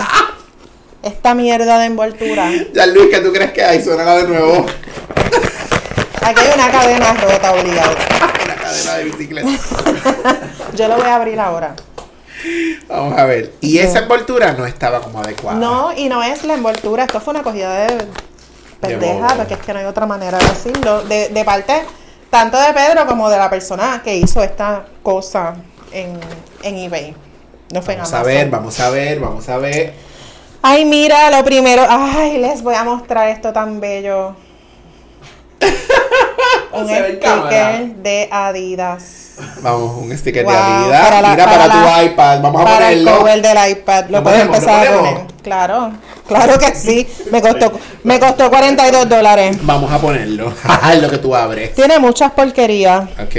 [1.06, 2.50] Esta mierda de envoltura.
[2.74, 3.80] Ya Luis, ¿qué tú crees que hay?
[3.80, 4.66] Suénala de nuevo.
[6.20, 7.92] Aquí hay una cadena rota obligada.
[8.44, 9.48] Una cadena de bicicleta.
[10.74, 11.76] Yo lo voy a abrir ahora.
[12.88, 13.52] Vamos a ver.
[13.60, 15.56] Y esa envoltura no estaba como adecuada.
[15.56, 17.04] No, y no es la envoltura.
[17.04, 18.04] Esto fue una cogida de
[18.80, 19.36] pendeja, bobo.
[19.36, 21.02] porque es que no hay otra manera de decirlo.
[21.02, 21.84] De, de parte
[22.30, 25.54] tanto de Pedro como de la persona que hizo esta cosa
[25.92, 26.18] en,
[26.64, 27.14] en eBay.
[27.72, 29.94] No fue Vamos nada a ver, vamos a ver, vamos a ver.
[30.68, 31.86] Ay, mira, lo primero.
[31.88, 34.34] Ay, les voy a mostrar esto tan bello.
[36.72, 36.86] Un
[37.20, 37.76] cámara.
[37.76, 39.22] sticker de Adidas.
[39.62, 41.00] Vamos, un sticker Wow, de Adidas.
[41.04, 42.40] para la- Mira para para, la- tu iPad.
[42.42, 43.18] Vamos a Para el ponerlo.
[43.20, 44.04] cover del iPad.
[44.06, 45.26] Lo ¿Lo puedes ponemos, empezar lo a poner.
[45.42, 45.92] Claro,
[46.26, 47.06] claro que sí.
[47.30, 49.56] Me costó, me costó 42 dólares.
[49.62, 50.52] Vamos a ponerlo.
[50.92, 51.74] es lo que tú abres.
[51.74, 53.04] Tiene muchas porquerías.
[53.22, 53.36] Ok.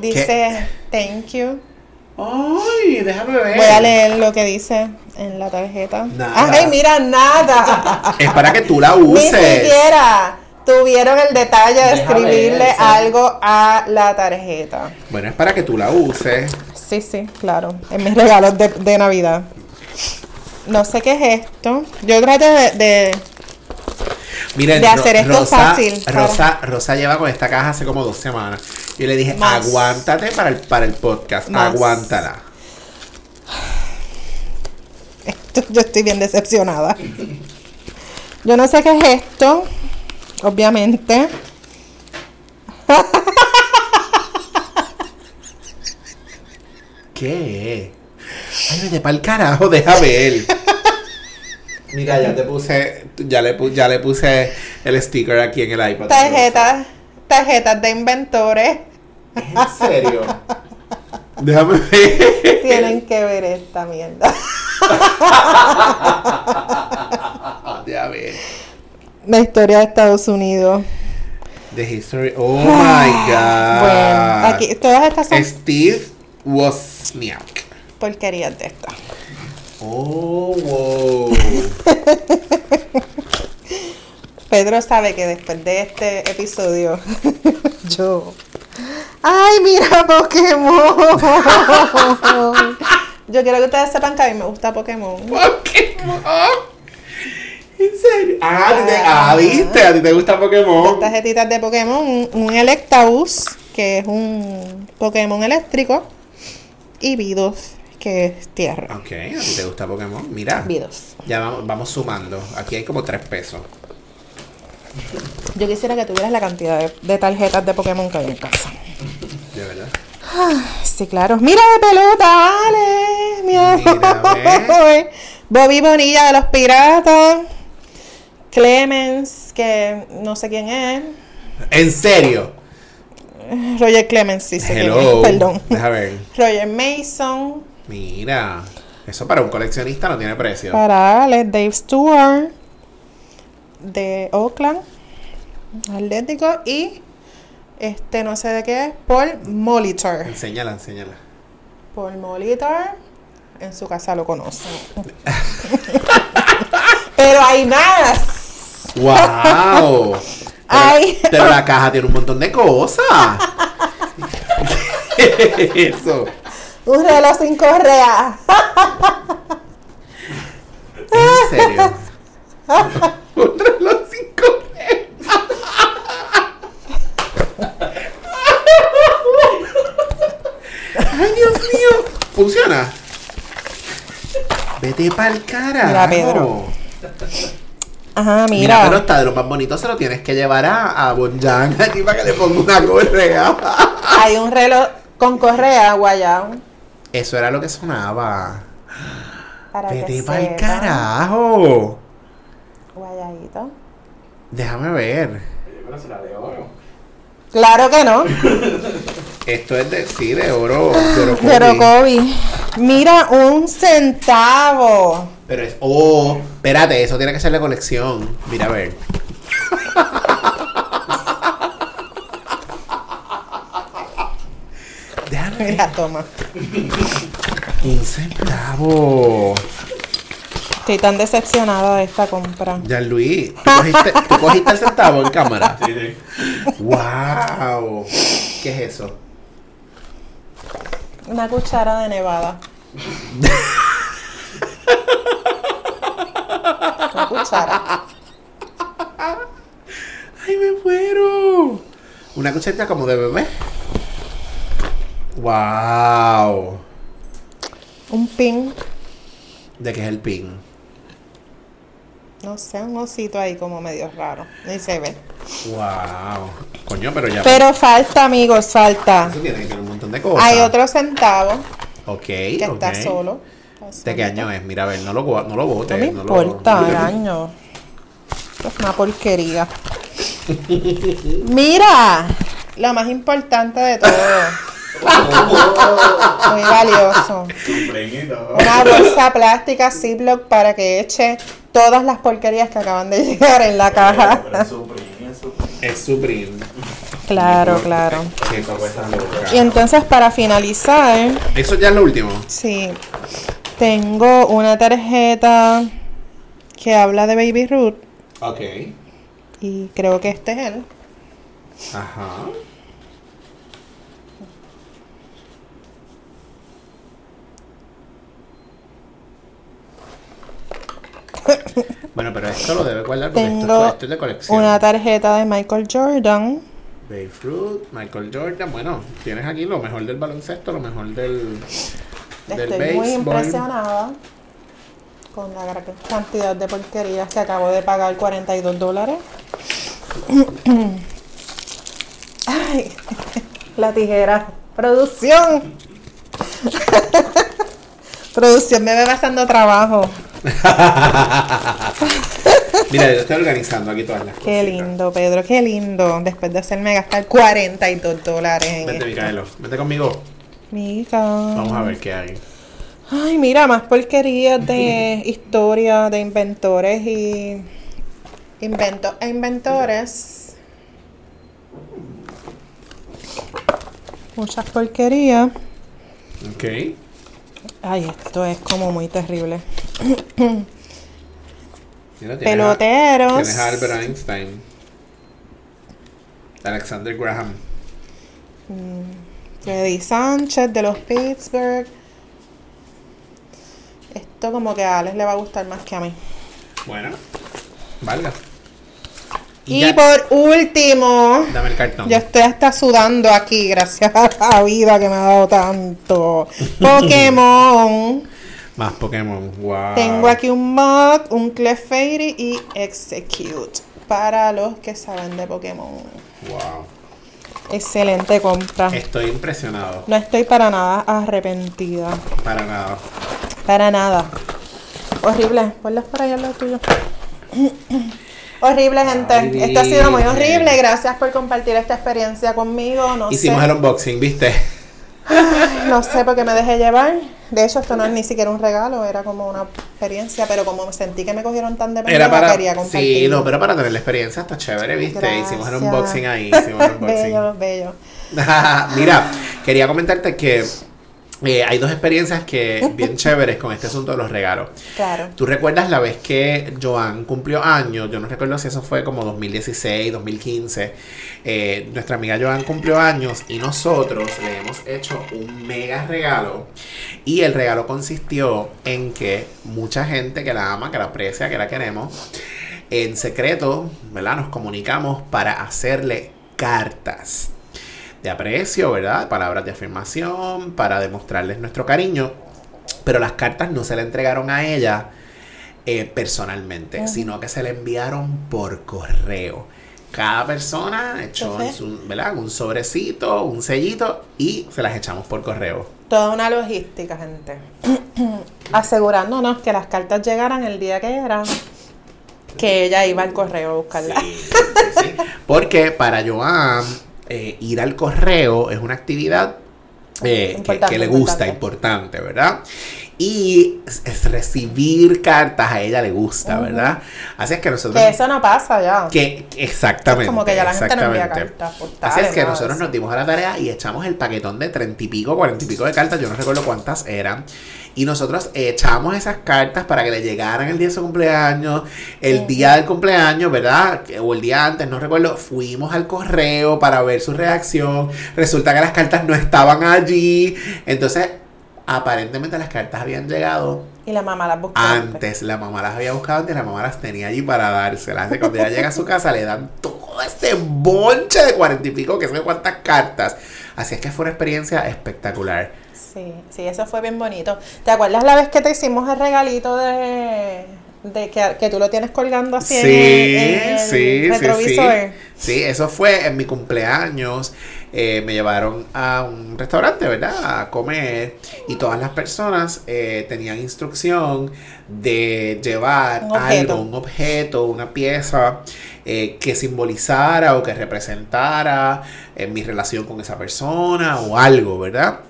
[0.00, 1.60] Dice thank you.
[2.16, 3.56] Ay, déjame ver.
[3.56, 6.04] Voy a leer lo que dice en la tarjeta.
[6.04, 6.32] Nada.
[6.52, 8.14] Ay, mira, nada.
[8.18, 9.30] Es para que tú la Ni uses.
[9.62, 14.90] siquiera tuvieron el detalle de Déjame escribirle algo a la tarjeta.
[15.10, 16.50] Bueno, es para que tú la uses.
[16.88, 17.74] Sí, sí, claro.
[17.90, 19.42] En mis regalos de, de Navidad.
[20.66, 21.84] No sé qué es esto.
[22.02, 23.18] Yo traté de, de-
[24.56, 28.16] Miren, De hacer esto Rosa, fácil, Rosa, Rosa lleva con esta caja hace como dos
[28.16, 28.62] semanas.
[28.98, 29.66] Yo le dije, Más.
[29.66, 31.48] aguántate para el, para el podcast.
[31.48, 31.74] Más.
[31.74, 32.36] Aguántala.
[35.26, 36.96] esto- yo estoy bien decepcionada.
[38.44, 39.64] Yo no sé qué es esto.
[40.42, 41.28] Obviamente.
[47.14, 47.92] ¿Qué?
[48.70, 50.44] Ay, vete pa'l carajo, deja ver.
[51.92, 54.52] Mira, ya te puse, ya le, ya le puse
[54.84, 56.08] el sticker aquí en el iPad.
[56.08, 56.86] Tarjetas.
[57.28, 58.78] Tarjetas de inventores.
[59.34, 60.20] ¿En serio?
[61.40, 62.60] Déjame ver.
[62.62, 64.32] Tienen que ver esta mierda.
[67.86, 68.34] Déjame ver.
[69.26, 70.82] La historia de Estados Unidos.
[71.74, 72.32] The history.
[72.36, 73.34] Oh my god.
[73.34, 76.06] Ah, Bueno, aquí todas estas son Steve
[76.44, 77.64] Wozniak.
[77.98, 78.94] porquerías de estas.
[79.80, 81.36] Oh, wow.
[84.50, 86.98] Pedro sabe que después de este episodio,
[87.96, 88.32] yo.
[89.22, 90.96] ¡Ay, mira Pokémon!
[93.26, 95.16] Yo quiero que ustedes sepan que a mí me gusta Pokémon.
[95.16, 96.22] Pokémon.
[97.78, 98.36] ¿En serio?
[98.42, 101.00] Ah, a ti te- ah, viste, a ti te gusta Pokémon.
[101.00, 106.02] Tarjetitas de Pokémon, un, un Electabuzz, que es un Pokémon eléctrico,
[107.00, 107.58] y Bidoof,
[107.98, 108.94] que es tierra.
[108.96, 110.26] Ok, a ti te gusta Pokémon.
[110.32, 111.14] Mira, Bidoof.
[111.26, 112.38] ya vamos, vamos sumando.
[112.56, 113.62] Aquí hay como tres pesos.
[115.56, 118.70] Yo quisiera que tuvieras la cantidad de, de tarjetas de Pokémon que hay en casa.
[119.54, 119.88] De verdad.
[120.82, 121.36] Sí, claro.
[121.36, 123.42] Mira de pelota, vale.
[123.44, 123.76] Mira.
[123.76, 125.10] Mira,
[125.48, 127.38] Bobby Bonilla de los Piratas.
[128.50, 131.02] Clemens, que no sé quién es.
[131.70, 132.52] ¿En serio?
[133.78, 135.22] Roger Clemens, sí sé quién Hello.
[135.24, 135.28] es.
[135.30, 135.62] Perdón.
[135.68, 136.18] Deja ver.
[136.36, 137.62] Roger Mason.
[137.88, 138.62] Mira.
[139.06, 140.72] Eso para un coleccionista no tiene precio.
[140.72, 142.48] Para Alex, Dave Stewart.
[143.84, 144.80] De Oakland.
[145.94, 146.60] Atlético.
[146.64, 147.02] Y
[147.78, 148.92] este no sé de qué es.
[149.06, 150.22] Paul Molitor.
[150.26, 151.12] Enséñala, enséñala.
[151.94, 152.86] Paul Molitor.
[153.60, 154.72] En su casa lo conocen.
[157.16, 158.92] Pero hay más.
[158.96, 160.16] ¡Wow!
[160.66, 161.18] Pero, Ay.
[161.30, 163.04] pero la caja tiene un montón de cosas.
[165.16, 166.24] ¿Qué es eso?
[166.86, 168.36] Un reloj sin correa.
[171.12, 171.92] ¿En serio?
[173.36, 175.08] Reloj sin correa.
[180.96, 182.04] Ay, Dios mío.
[182.34, 182.90] ¿Funciona?
[184.80, 185.86] Vete pa'l carajo.
[185.88, 186.64] Mira, Pedro.
[188.16, 188.80] Ajá, Mira, mira.
[188.84, 192.02] pero está de lo más bonito, se lo tienes que llevar a, a Bonjan aquí
[192.02, 193.56] para que le ponga una correa.
[194.22, 194.86] Hay un reloj
[195.18, 196.50] con correa guayao.
[197.12, 198.60] Eso era lo que sonaba.
[199.72, 201.98] Para que Vete pa'l carajo.
[202.94, 203.70] Guayadito.
[204.50, 205.40] Déjame ver.
[205.84, 206.66] Pero será de oro.
[207.50, 208.24] Claro que no.
[209.46, 210.92] Esto es de, sí, de oro.
[210.92, 212.20] De oro Pero Kobe.
[212.78, 215.28] Mira, un centavo.
[215.46, 215.76] Pero es.
[215.80, 218.36] Oh, espérate, eso tiene que ser de colección.
[218.50, 218.94] Mira, a ver.
[225.30, 225.70] Déjame ver.
[225.70, 226.24] Mira, toma.
[227.84, 229.54] Un centavo.
[230.84, 232.78] Estoy tan decepcionada de esta compra.
[232.84, 235.78] Ya, Luis, ¿tú cogiste, tú cogiste el centavo en cámara.
[235.82, 236.14] Sí, sí.
[236.78, 238.04] ¡Wow!
[238.62, 239.16] ¿Qué es eso?
[241.26, 242.60] Una cuchara de nevada.
[247.14, 248.04] Una cuchara.
[250.46, 251.80] ¡Ay, me muero!
[252.36, 253.46] Una cucharita como de bebé.
[255.36, 256.78] ¡Wow!
[258.10, 258.74] Un pin.
[259.78, 260.63] ¿De qué es el pin?
[262.44, 264.46] No sé, un osito ahí como medio raro.
[264.66, 265.16] Ni se ve.
[265.66, 266.50] ¡Wow!
[266.84, 267.42] Coño, pero ya.
[267.42, 269.28] Pero falta, amigos, falta.
[269.30, 270.44] Eso tiene que tener un montón de cosas.
[270.44, 271.52] Hay otro centavo
[272.06, 272.74] Ok, que ok.
[272.74, 273.40] está solo.
[274.04, 274.62] ¿De qué año es?
[274.62, 275.98] Mira, a ver, no lo, no lo botes.
[275.98, 277.50] No me no lo- importa el año.
[278.56, 279.66] Esto es una porquería.
[281.48, 282.26] Mira,
[282.76, 284.10] lo más importante de todo.
[285.00, 287.46] Muy valioso.
[288.58, 291.38] Una bolsa plástica Ziploc para que eche
[291.72, 294.42] todas las porquerías que acaban de llegar en la caja.
[294.60, 295.88] Es Supreme, es Supreme.
[295.92, 296.64] Es Supreme.
[297.26, 298.22] Claro, claro.
[299.52, 302.30] Y entonces para finalizar, Eso ya es lo último.
[302.46, 302.90] sí,
[303.78, 305.82] tengo una tarjeta
[306.76, 307.94] que habla de Baby Ruth
[308.40, 308.60] Ok.
[309.60, 310.84] y creo que este es él.
[311.94, 312.28] Ajá.
[322.14, 324.58] Bueno, pero esto lo debe guardar porque esto, Tengo esto es de colección.
[324.58, 326.60] una tarjeta de Michael Jordan.
[327.08, 328.70] Babe Ruth, Michael Jordan.
[328.72, 331.58] Bueno, tienes aquí lo mejor del baloncesto, lo mejor del,
[332.46, 334.12] del Estoy muy impresionada
[335.34, 339.16] con la gran cantidad de porquerías que acabo de pagar 42 dólares.
[342.46, 342.92] Ay,
[343.76, 344.46] la tijera.
[344.76, 345.74] Producción.
[348.34, 350.08] Producción me ve bastante trabajo.
[352.90, 354.44] Mira, yo estoy organizando aquí todas las cosas.
[354.44, 356.20] Qué lindo, Pedro, qué lindo.
[356.22, 359.06] Después de hacerme gastar 42 dólares en Vente.
[359.06, 359.44] Micaelo.
[359.58, 360.22] Vente conmigo.
[360.70, 361.20] Mica.
[361.20, 362.34] Vamos a ver qué hay.
[363.10, 367.62] Ay, mira, más porquerías de historia de inventores y
[368.60, 370.56] invento e inventores.
[374.36, 375.48] Muchas porquerías.
[376.54, 376.64] Ok.
[377.86, 379.60] Ay, esto es como muy terrible.
[380.36, 380.66] Mira,
[382.20, 382.44] tienes a-
[382.78, 383.32] Peloteros.
[383.34, 384.62] Tienes a Albert Einstein.
[386.62, 387.52] Alexander Graham.
[389.60, 391.86] Freddy Sánchez de los Pittsburgh.
[394.14, 396.12] Esto como que a Alex le va a gustar más que a mí.
[396.86, 397.10] Bueno,
[398.00, 398.32] valga.
[399.66, 402.08] Y, por último, Dame el cartón.
[402.08, 406.48] yo estoy hasta sudando aquí, gracias a la vida que me ha dado tanto.
[406.80, 408.22] Pokémon.
[408.76, 409.52] Más Pokémon.
[409.58, 409.94] Wow.
[409.94, 413.80] Tengo aquí un Mug, un Clefairy y Execute.
[414.08, 416.02] Para los que saben de Pokémon.
[416.48, 416.84] Wow.
[417.70, 418.88] Excelente compra.
[418.88, 420.04] Estoy impresionado.
[420.06, 422.10] No estoy para nada arrepentida.
[422.42, 422.98] Para nada.
[423.66, 424.26] Para nada.
[425.22, 425.72] Horrible.
[425.82, 426.78] Ponlas por ahí al lado tuyo.
[428.66, 429.34] Horrible, gente.
[429.34, 430.76] Ay, Esto ha sido muy horrible.
[430.76, 433.16] Gracias por compartir esta experiencia conmigo.
[433.16, 433.64] No Hicimos sé.
[433.66, 434.52] el unboxing, ¿viste?
[435.88, 437.14] No sé por qué me dejé llevar.
[437.50, 440.90] De hecho, esto no es ni siquiera un regalo, era como una experiencia, pero como
[440.92, 442.50] sentí que me cogieron tan de Era para.
[442.52, 443.00] quería compartir.
[443.20, 445.38] Sí, no, pero para tener la experiencia está chévere, ¿viste?
[445.40, 446.50] Hicimos el unboxing ahí.
[446.52, 447.06] Hicimos unboxing.
[447.06, 447.92] bello, bello.
[448.96, 449.30] Mira,
[449.64, 450.64] quería comentarte que
[451.44, 454.70] eh, hay dos experiencias que bien chéveres con este asunto de los regalos.
[454.96, 455.30] Claro.
[455.34, 458.10] ¿Tú recuerdas la vez que Joan cumplió años?
[458.10, 460.92] Yo no recuerdo si eso fue como 2016, 2015.
[461.44, 466.66] Eh, nuestra amiga Joan cumplió años y nosotros le hemos hecho un mega regalo.
[467.24, 471.58] Y el regalo consistió en que mucha gente que la ama, que la aprecia, que
[471.58, 472.30] la queremos,
[472.90, 474.36] en secreto, ¿verdad?
[474.36, 477.53] Nos comunicamos para hacerle cartas
[478.24, 479.28] de aprecio, ¿verdad?
[479.28, 482.32] Palabras de afirmación, para demostrarles nuestro cariño.
[483.04, 485.10] Pero las cartas no se le entregaron a ella
[485.84, 489.66] eh, personalmente, sino que se le enviaron por correo.
[490.10, 492.34] Cada persona echó en su, ¿verdad?
[492.34, 495.86] un sobrecito, un sellito y se las echamos por correo.
[496.08, 497.58] Toda una logística, gente.
[498.72, 501.42] Asegurándonos que las cartas llegaran el día que era,
[502.56, 504.18] que ella iba al correo a buscarla.
[504.18, 505.14] Sí, sí, sí.
[505.46, 506.84] Porque para Joan,
[507.28, 509.56] eh, ir al correo es una actividad
[510.22, 511.48] eh, que- le gusta, importante.
[511.48, 512.60] importante, ¿verdad?
[513.18, 516.60] Y es- es recibir cartas a ella le gusta.
[516.60, 516.98] ¿verdad?
[517.36, 518.00] Así es que nosotros...
[518.02, 519.08] Que eso no pasa ya.
[519.10, 520.26] Que exactamente.
[520.26, 523.12] Como que ya la gente no envía cartas postales, Así es que nosotros nos dimos
[523.12, 525.92] a la tarea y echamos el paquetón de treinta y pico, cuarenta y pico de
[525.92, 527.44] cartas, yo no recuerdo cuántas eran.
[527.96, 531.82] Y nosotros echamos esas cartas para que le llegaran el día de su cumpleaños,
[532.20, 534.02] el día del cumpleaños, ¿verdad?
[534.20, 535.36] O el día antes, no recuerdo.
[535.36, 538.10] Fuimos al correo para ver su reacción.
[538.36, 540.56] Resulta que las cartas no estaban allí.
[540.86, 541.30] Entonces,
[541.86, 544.80] aparentemente las cartas habían llegado Y la mamá las buscó.
[544.80, 545.42] antes.
[545.42, 548.30] la mamá las había buscado antes, la mamá las tenía allí para dárselas.
[548.30, 551.90] Que cuando ella llega a su casa le dan todo este bonche de cuarenta y
[551.92, 553.36] pico, que sé cuántas cartas.
[553.76, 555.83] Así es que fue una experiencia espectacular.
[556.14, 557.58] Sí, sí, eso fue bien bonito.
[557.84, 560.64] ¿Te acuerdas la vez que te hicimos el regalito de,
[561.02, 564.28] de que, que tú lo tienes colgando así en el- en el, sí, sí, sí.
[564.28, 564.92] retrovisor?
[565.36, 567.52] Sí, eso fue en mi cumpleaños.
[567.92, 570.60] Eh, me llevaron a un restaurante, ¿verdad?
[570.60, 571.36] A comer.
[571.68, 574.52] Y todas las personas eh, tenían instrucción
[574.88, 578.60] de llevar Un algo, un objeto, una pieza
[579.04, 582.02] eh, que simbolizara o que representara
[582.36, 585.20] eh, mi relación con esa persona o algo, ¿verdad?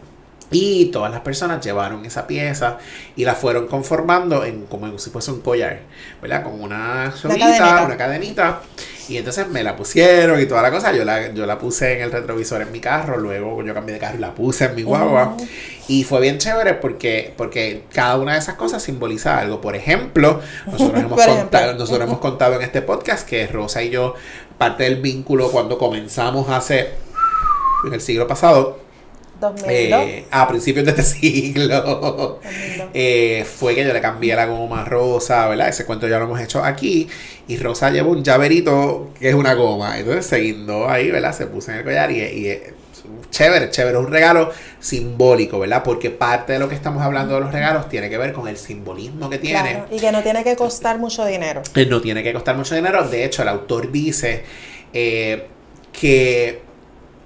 [0.54, 2.78] Y todas las personas llevaron esa pieza
[3.16, 5.80] y la fueron conformando en como si fuese un collar,
[6.22, 6.44] ¿verdad?
[6.44, 8.60] Con una soguita, una cadenita.
[9.08, 10.92] Y entonces me la pusieron y toda la cosa.
[10.92, 13.18] Yo la, yo la puse en el retrovisor en mi carro.
[13.18, 15.36] Luego yo cambié de carro y la puse en mi guagua.
[15.88, 19.60] Y fue bien chévere porque, porque cada una de esas cosas simboliza algo.
[19.60, 21.42] Por ejemplo, nosotros, hemos, ejemplo.
[21.42, 24.14] contado, nosotros hemos contado en este podcast que Rosa y yo,
[24.56, 26.90] parte del vínculo cuando comenzamos hace,
[27.86, 28.83] en el siglo pasado,
[29.52, 30.02] 2002.
[30.02, 32.88] eh, a principios de este siglo, 2002.
[32.94, 35.68] eh, fue que yo le cambié la goma a Rosa, ¿verdad?
[35.68, 37.08] Ese cuento ya lo hemos hecho aquí.
[37.48, 39.98] Y Rosa lleva un llaverito que es una goma.
[39.98, 41.34] Entonces se guindó ahí, ¿verdad?
[41.34, 42.60] Se puso en el collar y, y es
[43.30, 43.98] chévere, chévere.
[43.98, 45.82] Es un regalo simbólico, ¿verdad?
[45.82, 48.56] Porque parte de lo que estamos hablando de los regalos tiene que ver con el
[48.56, 49.60] simbolismo que tiene.
[49.60, 51.62] Claro, y que no tiene que costar mucho dinero.
[51.74, 53.06] Eh, No tiene que costar mucho dinero.
[53.08, 54.44] De hecho, el autor dice
[54.92, 55.46] eh,
[55.92, 56.62] que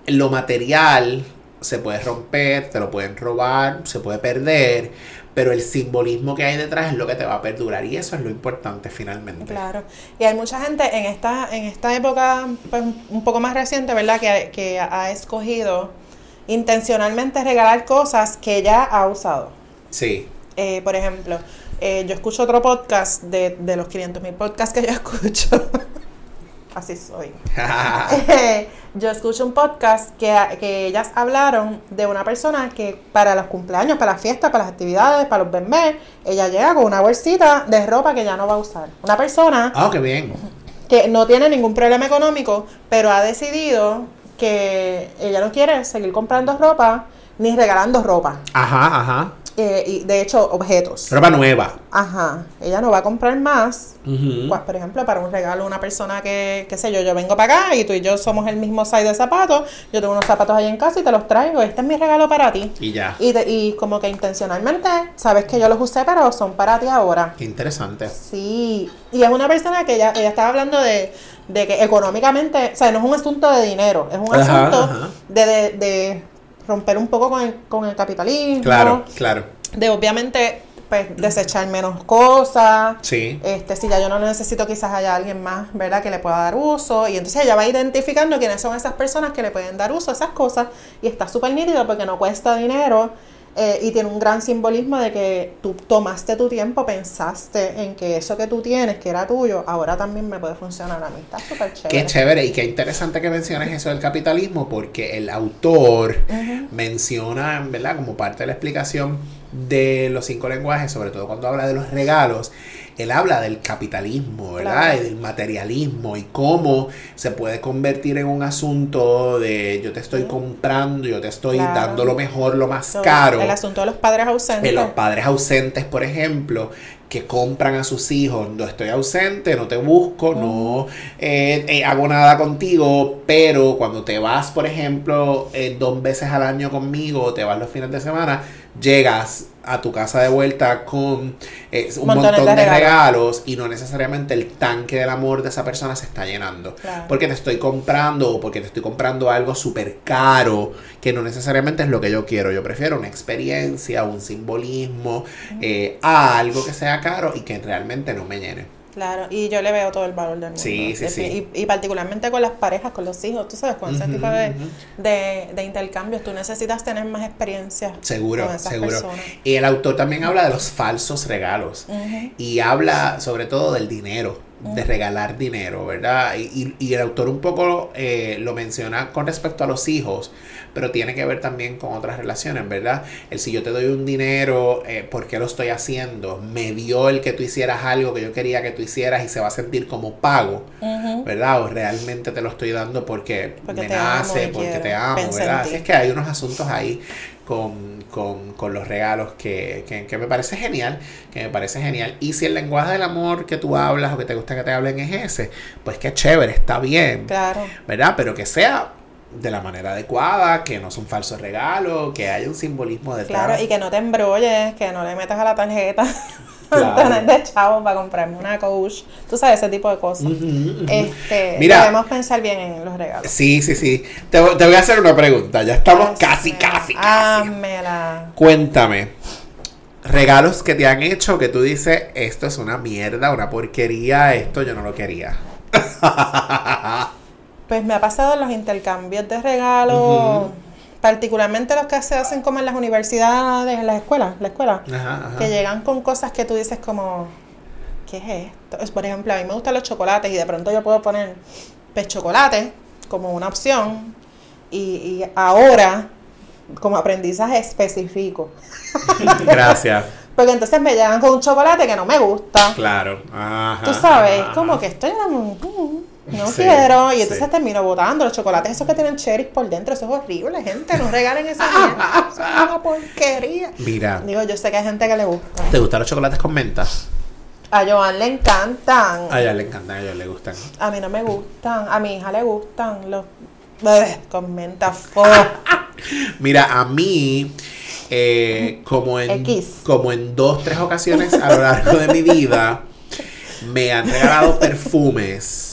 [0.07, 1.23] lo material
[1.61, 4.91] se puede romper, te lo pueden robar, se puede perder,
[5.35, 8.17] pero el simbolismo que hay detrás es lo que te va a perdurar y eso
[8.17, 9.45] es lo importante finalmente.
[9.53, 9.85] Claro.
[10.19, 14.21] Y hay mucha gente en esta, en esta época pues, un poco más reciente, ¿verdad?
[14.21, 15.91] Que, que ha escogido
[16.49, 19.51] intencionalmente regalar cosas que ya ha usado.
[19.91, 20.27] Sí.
[20.57, 21.39] Eh, por ejemplo,
[21.81, 25.71] eh, yo escucho otro podcast de, de los 500 mil podcasts que yo escucho.
[26.75, 27.33] Así soy.
[28.95, 33.99] yo escucho un podcast que, que ellas hablaron de una persona que para los cumpleaños,
[33.99, 37.87] para las fiestas, para las actividades, para los bebés, ella llega con una bolsita de
[37.87, 38.89] ropa que ya no va a usar.
[39.03, 40.33] Una persona Ah, qué bien.
[40.89, 44.05] que no tiene ningún problema económico, pero ha decidido
[44.39, 47.07] que ella no quiere seguir comprando ropa
[47.39, 48.37] ni regalando ropa.
[48.53, 49.33] Ajá, ajá.
[49.61, 51.11] Eh, y de hecho, objetos.
[51.11, 51.75] Ropa nueva.
[51.91, 52.45] Ajá.
[52.61, 53.97] Ella no va a comprar más.
[54.05, 57.37] Pues, por ejemplo, para un regalo a una persona que, qué sé yo, yo vengo
[57.37, 59.69] para acá y tú y yo somos el mismo size de zapatos.
[59.93, 61.61] Yo tengo unos zapatos ahí en casa y te los traigo.
[61.61, 62.73] Este es mi regalo para ti.
[62.79, 63.17] Y ya.
[63.19, 66.87] Y, te- y como que intencionalmente, sabes que yo los usé, pero son para ti
[66.87, 67.35] ahora.
[67.37, 68.09] Qué interesante.
[68.09, 71.13] Sí, y es una persona que ella, ella estaba hablando de,
[71.49, 74.85] de que económicamente, o sea, no es un asunto de dinero, es un Ajá, asunto
[74.85, 75.09] ajá.
[75.29, 76.23] De, de, de
[76.69, 79.45] romper un poco con el, con el capitalismo, Claro, claro.
[79.77, 83.39] de obviamente pues desechar menos cosas, Sí.
[83.45, 86.55] este, si ya yo no necesito, quizás haya alguien más, ¿verdad?, que le pueda dar
[86.55, 87.07] uso.
[87.09, 90.15] Y entonces ella va identificando quiénes son esas personas que le pueden dar uso a
[90.15, 90.69] esas cosas.
[91.03, 93.11] Y está súper nítido porque no cuesta dinero.
[93.59, 98.17] Eh, y tiene un gran simbolismo de que tú tomaste tu tiempo, pensaste en que
[98.17, 101.21] eso que tú tienes, que era tuyo, ahora también me puede funcionar a mí.
[101.21, 101.89] Está súper chévere.
[101.89, 106.19] Qué chévere y qué interesante que menciones eso del capitalismo porque el autor
[106.71, 107.97] menciona, ¿verdad?
[107.97, 109.19] Como parte de la explicación
[109.53, 112.53] de los cinco lenguajes, sobre todo cuando habla de los regalos,
[112.99, 114.73] él habla del capitalismo, ¿verdad?
[114.93, 115.01] Claro.
[115.01, 120.25] Y del materialismo y cómo se puede convertir en un asunto de yo te estoy
[120.25, 121.75] comprando, yo te estoy Claro.
[121.81, 123.41] dando lo mejor, lo más So, caro.
[123.41, 124.63] El asunto de los padres ausentes.
[124.65, 126.73] De los padres ausentes, por ejemplo,
[127.09, 130.87] que compran a sus hijos, no estoy ausente, no te busco, no
[131.19, 136.43] eh, eh, hago nada contigo, pero cuando te vas, por ejemplo, eh, dos veces al
[136.43, 138.43] año conmigo, te vas los fines de semana,
[138.81, 141.37] llegas a tu casa de vuelta con
[141.71, 142.79] eh, un Montones montón de de, regalos.
[142.79, 146.75] regalos y no necesariamente el tanque del amor de esa persona se está llenando.
[146.77, 147.05] Claro.
[147.09, 151.83] Porque te estoy comprando o porque te estoy comprando algo súper caro que no necesariamente
[151.83, 152.53] es lo que yo quiero.
[152.53, 155.25] Yo prefiero una experiencia, un simbolismo,
[155.61, 158.79] eh, a algo que sea caro y que realmente no me llene.
[158.99, 160.61] Claro, y yo le veo todo el valor del mundo.
[160.61, 161.49] Sí, sí, sí.
[161.55, 164.55] Y, y particularmente con las parejas, con los hijos, tú sabes, con ese tipo de,
[164.97, 168.91] de, de intercambios, tú necesitas tener más experiencia Seguro, con esas seguro.
[168.91, 169.21] personas.
[169.45, 171.87] Y el autor también habla de los falsos regalos.
[172.39, 176.35] Y habla sobre todo del dinero, de regalar dinero, ¿verdad?
[176.37, 180.33] Y, y- y el autor un poco eh, lo menciona con respecto a los hijos,
[180.75, 183.05] pero tiene que ver también con otras relaciones, ¿verdad?
[183.31, 186.39] El si yo te doy un dinero, eh, ¿por qué lo estoy haciendo?
[186.39, 189.41] Me dio el que tú hicieras algo que yo quería que tú hicieras y se
[189.41, 190.65] va a sentir como pago.
[191.25, 191.63] ¿verdad?
[191.63, 195.39] O realmente te lo estoy dando porque, Porque me nace, porque quiero, te amo, pensé
[195.41, 195.61] ¿verdad?
[195.61, 197.01] Así es que hay unos asuntos ahí
[197.49, 200.99] con, con, con los regalos que, que, que me parece genial,
[201.33, 202.15] que me parece genial.
[202.21, 204.71] Y si el lenguaje del amor que tú hablas o que te gusta que te
[204.71, 205.51] hablen es ese,
[205.83, 207.65] pues qué chévere, está bien, Claro.
[207.87, 208.13] ¿verdad?
[208.19, 208.93] Pero que sea
[209.33, 213.47] de la manera adecuada, que no es un falso regalo, que haya un simbolismo detrás.
[213.47, 216.05] Claro, y que no te embrolles, que no le metas a la tarjeta
[216.69, 217.27] Claro.
[217.27, 219.03] de chavo para comprarme una coach.
[219.29, 220.27] Tú sabes, ese tipo de cosas.
[220.27, 220.87] Ujú.
[220.89, 221.81] Este, Mira.
[221.81, 223.31] debemos pensar bien en los regalos.
[223.31, 224.05] Sí, sí, sí.
[224.31, 225.63] Te, te voy a hacer una pregunta.
[225.63, 227.51] Ya estamos casi, casi, casi.
[228.35, 229.09] Cuéntame.
[230.05, 234.63] Regalos que te han hecho que tú dices, esto es una mierda, una porquería, esto
[234.63, 235.37] yo no lo quería.
[237.69, 240.47] Pues me ha pasado en los intercambios de regalos.
[241.01, 245.27] Particularmente los que se hacen como en las universidades, en las escuelas, la escuela, Ajá,
[245.29, 245.37] ajá.
[245.39, 247.27] que llegan con cosas que tú dices como,
[248.11, 248.79] ¿qué es esto?
[248.83, 251.37] Es, por ejemplo, a mí me gustan los chocolates y de pronto yo puedo poner
[251.95, 252.73] pues chocolate
[253.09, 254.15] como una opción
[254.71, 256.09] y, y ahora
[256.81, 258.51] como aprendizaje específico.
[259.47, 260.05] Gracias.
[260.37, 262.73] Porque entonces me llegan con un chocolate que no me gusta.
[262.75, 263.23] Claro.
[263.35, 267.13] Ajá, Tú sabes, como que estoy como, "Mm, no Sí, quiero.
[267.13, 267.51] Y entonces sí.
[267.51, 269.95] termino botando los chocolates, esos que tienen cherries por dentro.
[269.95, 270.97] Eso es horrible, gente.
[270.99, 272.29] No regalen esa mierda.
[272.33, 273.73] Eso es una porquería.
[273.79, 275.63] Mira, Digo, yo sé que hay gente que le gusta.
[275.71, 276.87] ¿te gustan los chocolates con menta?
[277.71, 279.29] A Joan le encantan.
[279.31, 280.55] A ella le encantan, a ella le gustan.
[280.79, 281.87] A mí no me gustan.
[281.91, 283.25] A mi hija le gustan los
[284.31, 285.23] con menta fo.
[286.39, 287.53] Mira, a mí,
[288.11, 289.81] eh, como, en, X.
[289.85, 292.83] como en dos, tres ocasiones a lo largo de mi vida,
[293.67, 295.68] me han regalado perfumes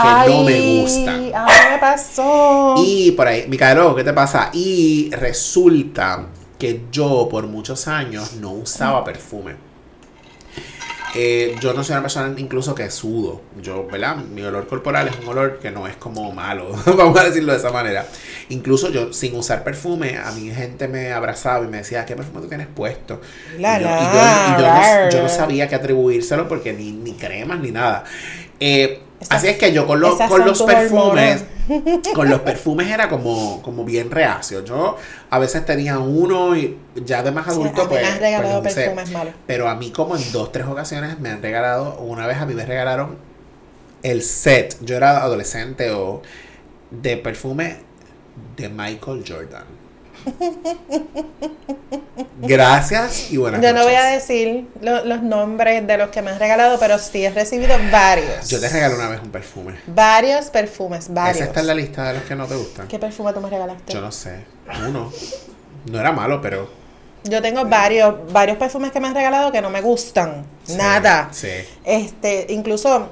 [0.00, 1.32] que no me gustan.
[1.34, 2.74] A mí me pasó.
[2.76, 4.50] Y por ahí, Micaelo, ¿qué te pasa?
[4.52, 6.26] Y resulta
[6.58, 9.56] que yo por muchos años no usaba perfume.
[11.14, 13.42] Eh, yo no soy una persona incluso que sudo.
[13.60, 14.16] Yo, ¿verdad?
[14.16, 17.58] Mi olor corporal es un olor que no es como malo, vamos a decirlo de
[17.58, 18.06] esa manera.
[18.48, 22.40] Incluso yo, sin usar perfume, a mi gente me abrazaba y me decía, ¿qué perfume
[22.40, 23.20] tú tienes puesto?
[23.58, 25.30] La, y yo, y la, yo- y yo no, yo no rar.
[25.30, 28.04] sabía qué atribuírselo porque ni, ni cremas ni nada.
[28.58, 31.44] Eh, Esas- así es que yo con, los con los perfumes,
[32.14, 34.64] con los perfumes era como, como bien reacio.
[34.64, 34.96] Yo
[35.30, 38.80] a veces tenía uno y ya de más adulto pues, me han regalado pues, sé.
[38.82, 39.34] perfumes malos.
[39.46, 42.54] Pero a mí como en dos, tres ocasiones me han regalado, una vez a mí
[42.54, 43.16] me regalaron
[44.02, 46.22] el set, yo era adolescente o
[46.90, 47.78] de perfume
[48.56, 49.81] de Michael Jordan.
[52.40, 56.30] Gracias y buenas Yo no voy a decir lo- los nombres de los que me
[56.30, 58.48] han regalado, pero sí he recibido varios.
[58.48, 59.74] Yo te regalé una vez un perfume.
[59.86, 61.36] Varios perfumes, varios.
[61.36, 62.88] Ese está en la lista de los que no te gustan.
[62.88, 63.92] ¿Qué perfume tú me regalaste?
[63.92, 64.44] Yo no sé.
[64.88, 65.12] Uno.
[65.90, 66.68] No era malo, pero.
[67.24, 70.44] Yo tengo varios, varios perfumes que me han regalado que no me gustan.
[70.64, 71.28] sí, Nada.
[71.32, 71.50] Sí.
[71.84, 73.10] Este, incluso,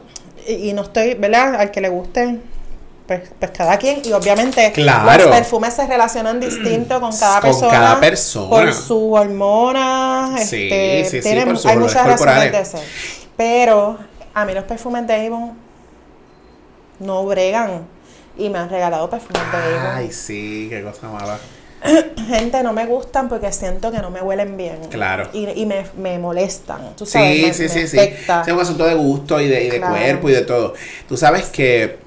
[0.48, 1.54] y, y no estoy, ¿verdad?
[1.54, 2.38] Al que le guste,
[3.10, 4.02] pues, pues cada quien.
[4.04, 5.24] Y obviamente Claro.
[5.24, 7.70] los perfumes se relacionan distinto con cada Con persona.
[7.72, 8.48] cada persona.
[8.50, 10.48] Por sus hormonas.
[10.48, 12.80] Sí, este, sí, sí, tienen- por sus hay muchas razones de ser.
[13.36, 13.98] Pero
[14.32, 15.54] a mí los perfumes de Avon
[17.00, 17.84] no bregan.
[18.38, 19.92] Y me han regalado perfumes de Avon.
[19.96, 21.36] Ay, sí, qué cosa mala.
[22.28, 24.78] Gente, no me gustan porque siento que no me huelen bien.
[24.88, 25.28] Claro.
[25.32, 26.94] Y, y me, me molestan.
[26.94, 27.98] Tú sabes, Sí, me, sí, me sí, sí.
[27.98, 29.94] Es un asunto de gusto y de, y de Claro.
[29.96, 30.74] cuerpo y de todo.
[31.08, 31.98] Tú sabes que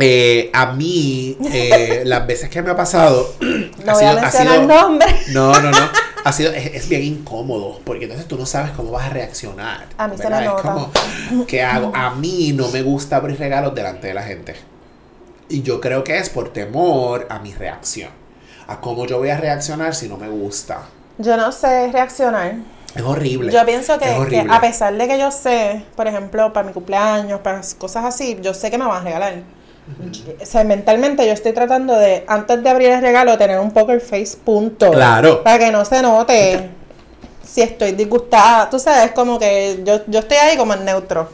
[0.00, 4.98] eh, a mí, eh, las veces que me ha pasado, No voy a mencionar sido-.
[5.32, 5.88] No, no, no.
[6.22, 9.86] Ha sido, es, es bien incómodo, porque entonces tú no sabes cómo vas a reaccionar.
[9.96, 10.40] A mí se ¿verdad?
[10.40, 10.62] me Es nota.
[10.62, 11.92] como, ¿qué hago?
[11.94, 14.54] A mí no me gusta abrir regalos delante de la gente.
[15.48, 18.10] Y yo creo que es por temor a mi reacción.
[18.66, 20.82] A cómo yo voy a reaccionar si no me gusta.
[21.18, 22.54] Yo no sé reaccionar.
[22.94, 23.50] Es horrible.
[23.50, 26.72] Yo pienso que, Es que a pesar de que yo sé, por ejemplo, para mi
[26.74, 29.34] cumpleaños, para cosas así, yo sé que me van a regalar.
[30.40, 34.00] O sea, mentalmente yo estoy tratando de, antes de abrir el regalo, tener un poker
[34.00, 34.90] face punto.
[34.90, 35.42] Claro.
[35.42, 36.70] Para que no se note
[37.44, 38.70] si estoy disgustada.
[38.70, 41.28] Tú sabes, como que yo, yo estoy ahí como en neutro.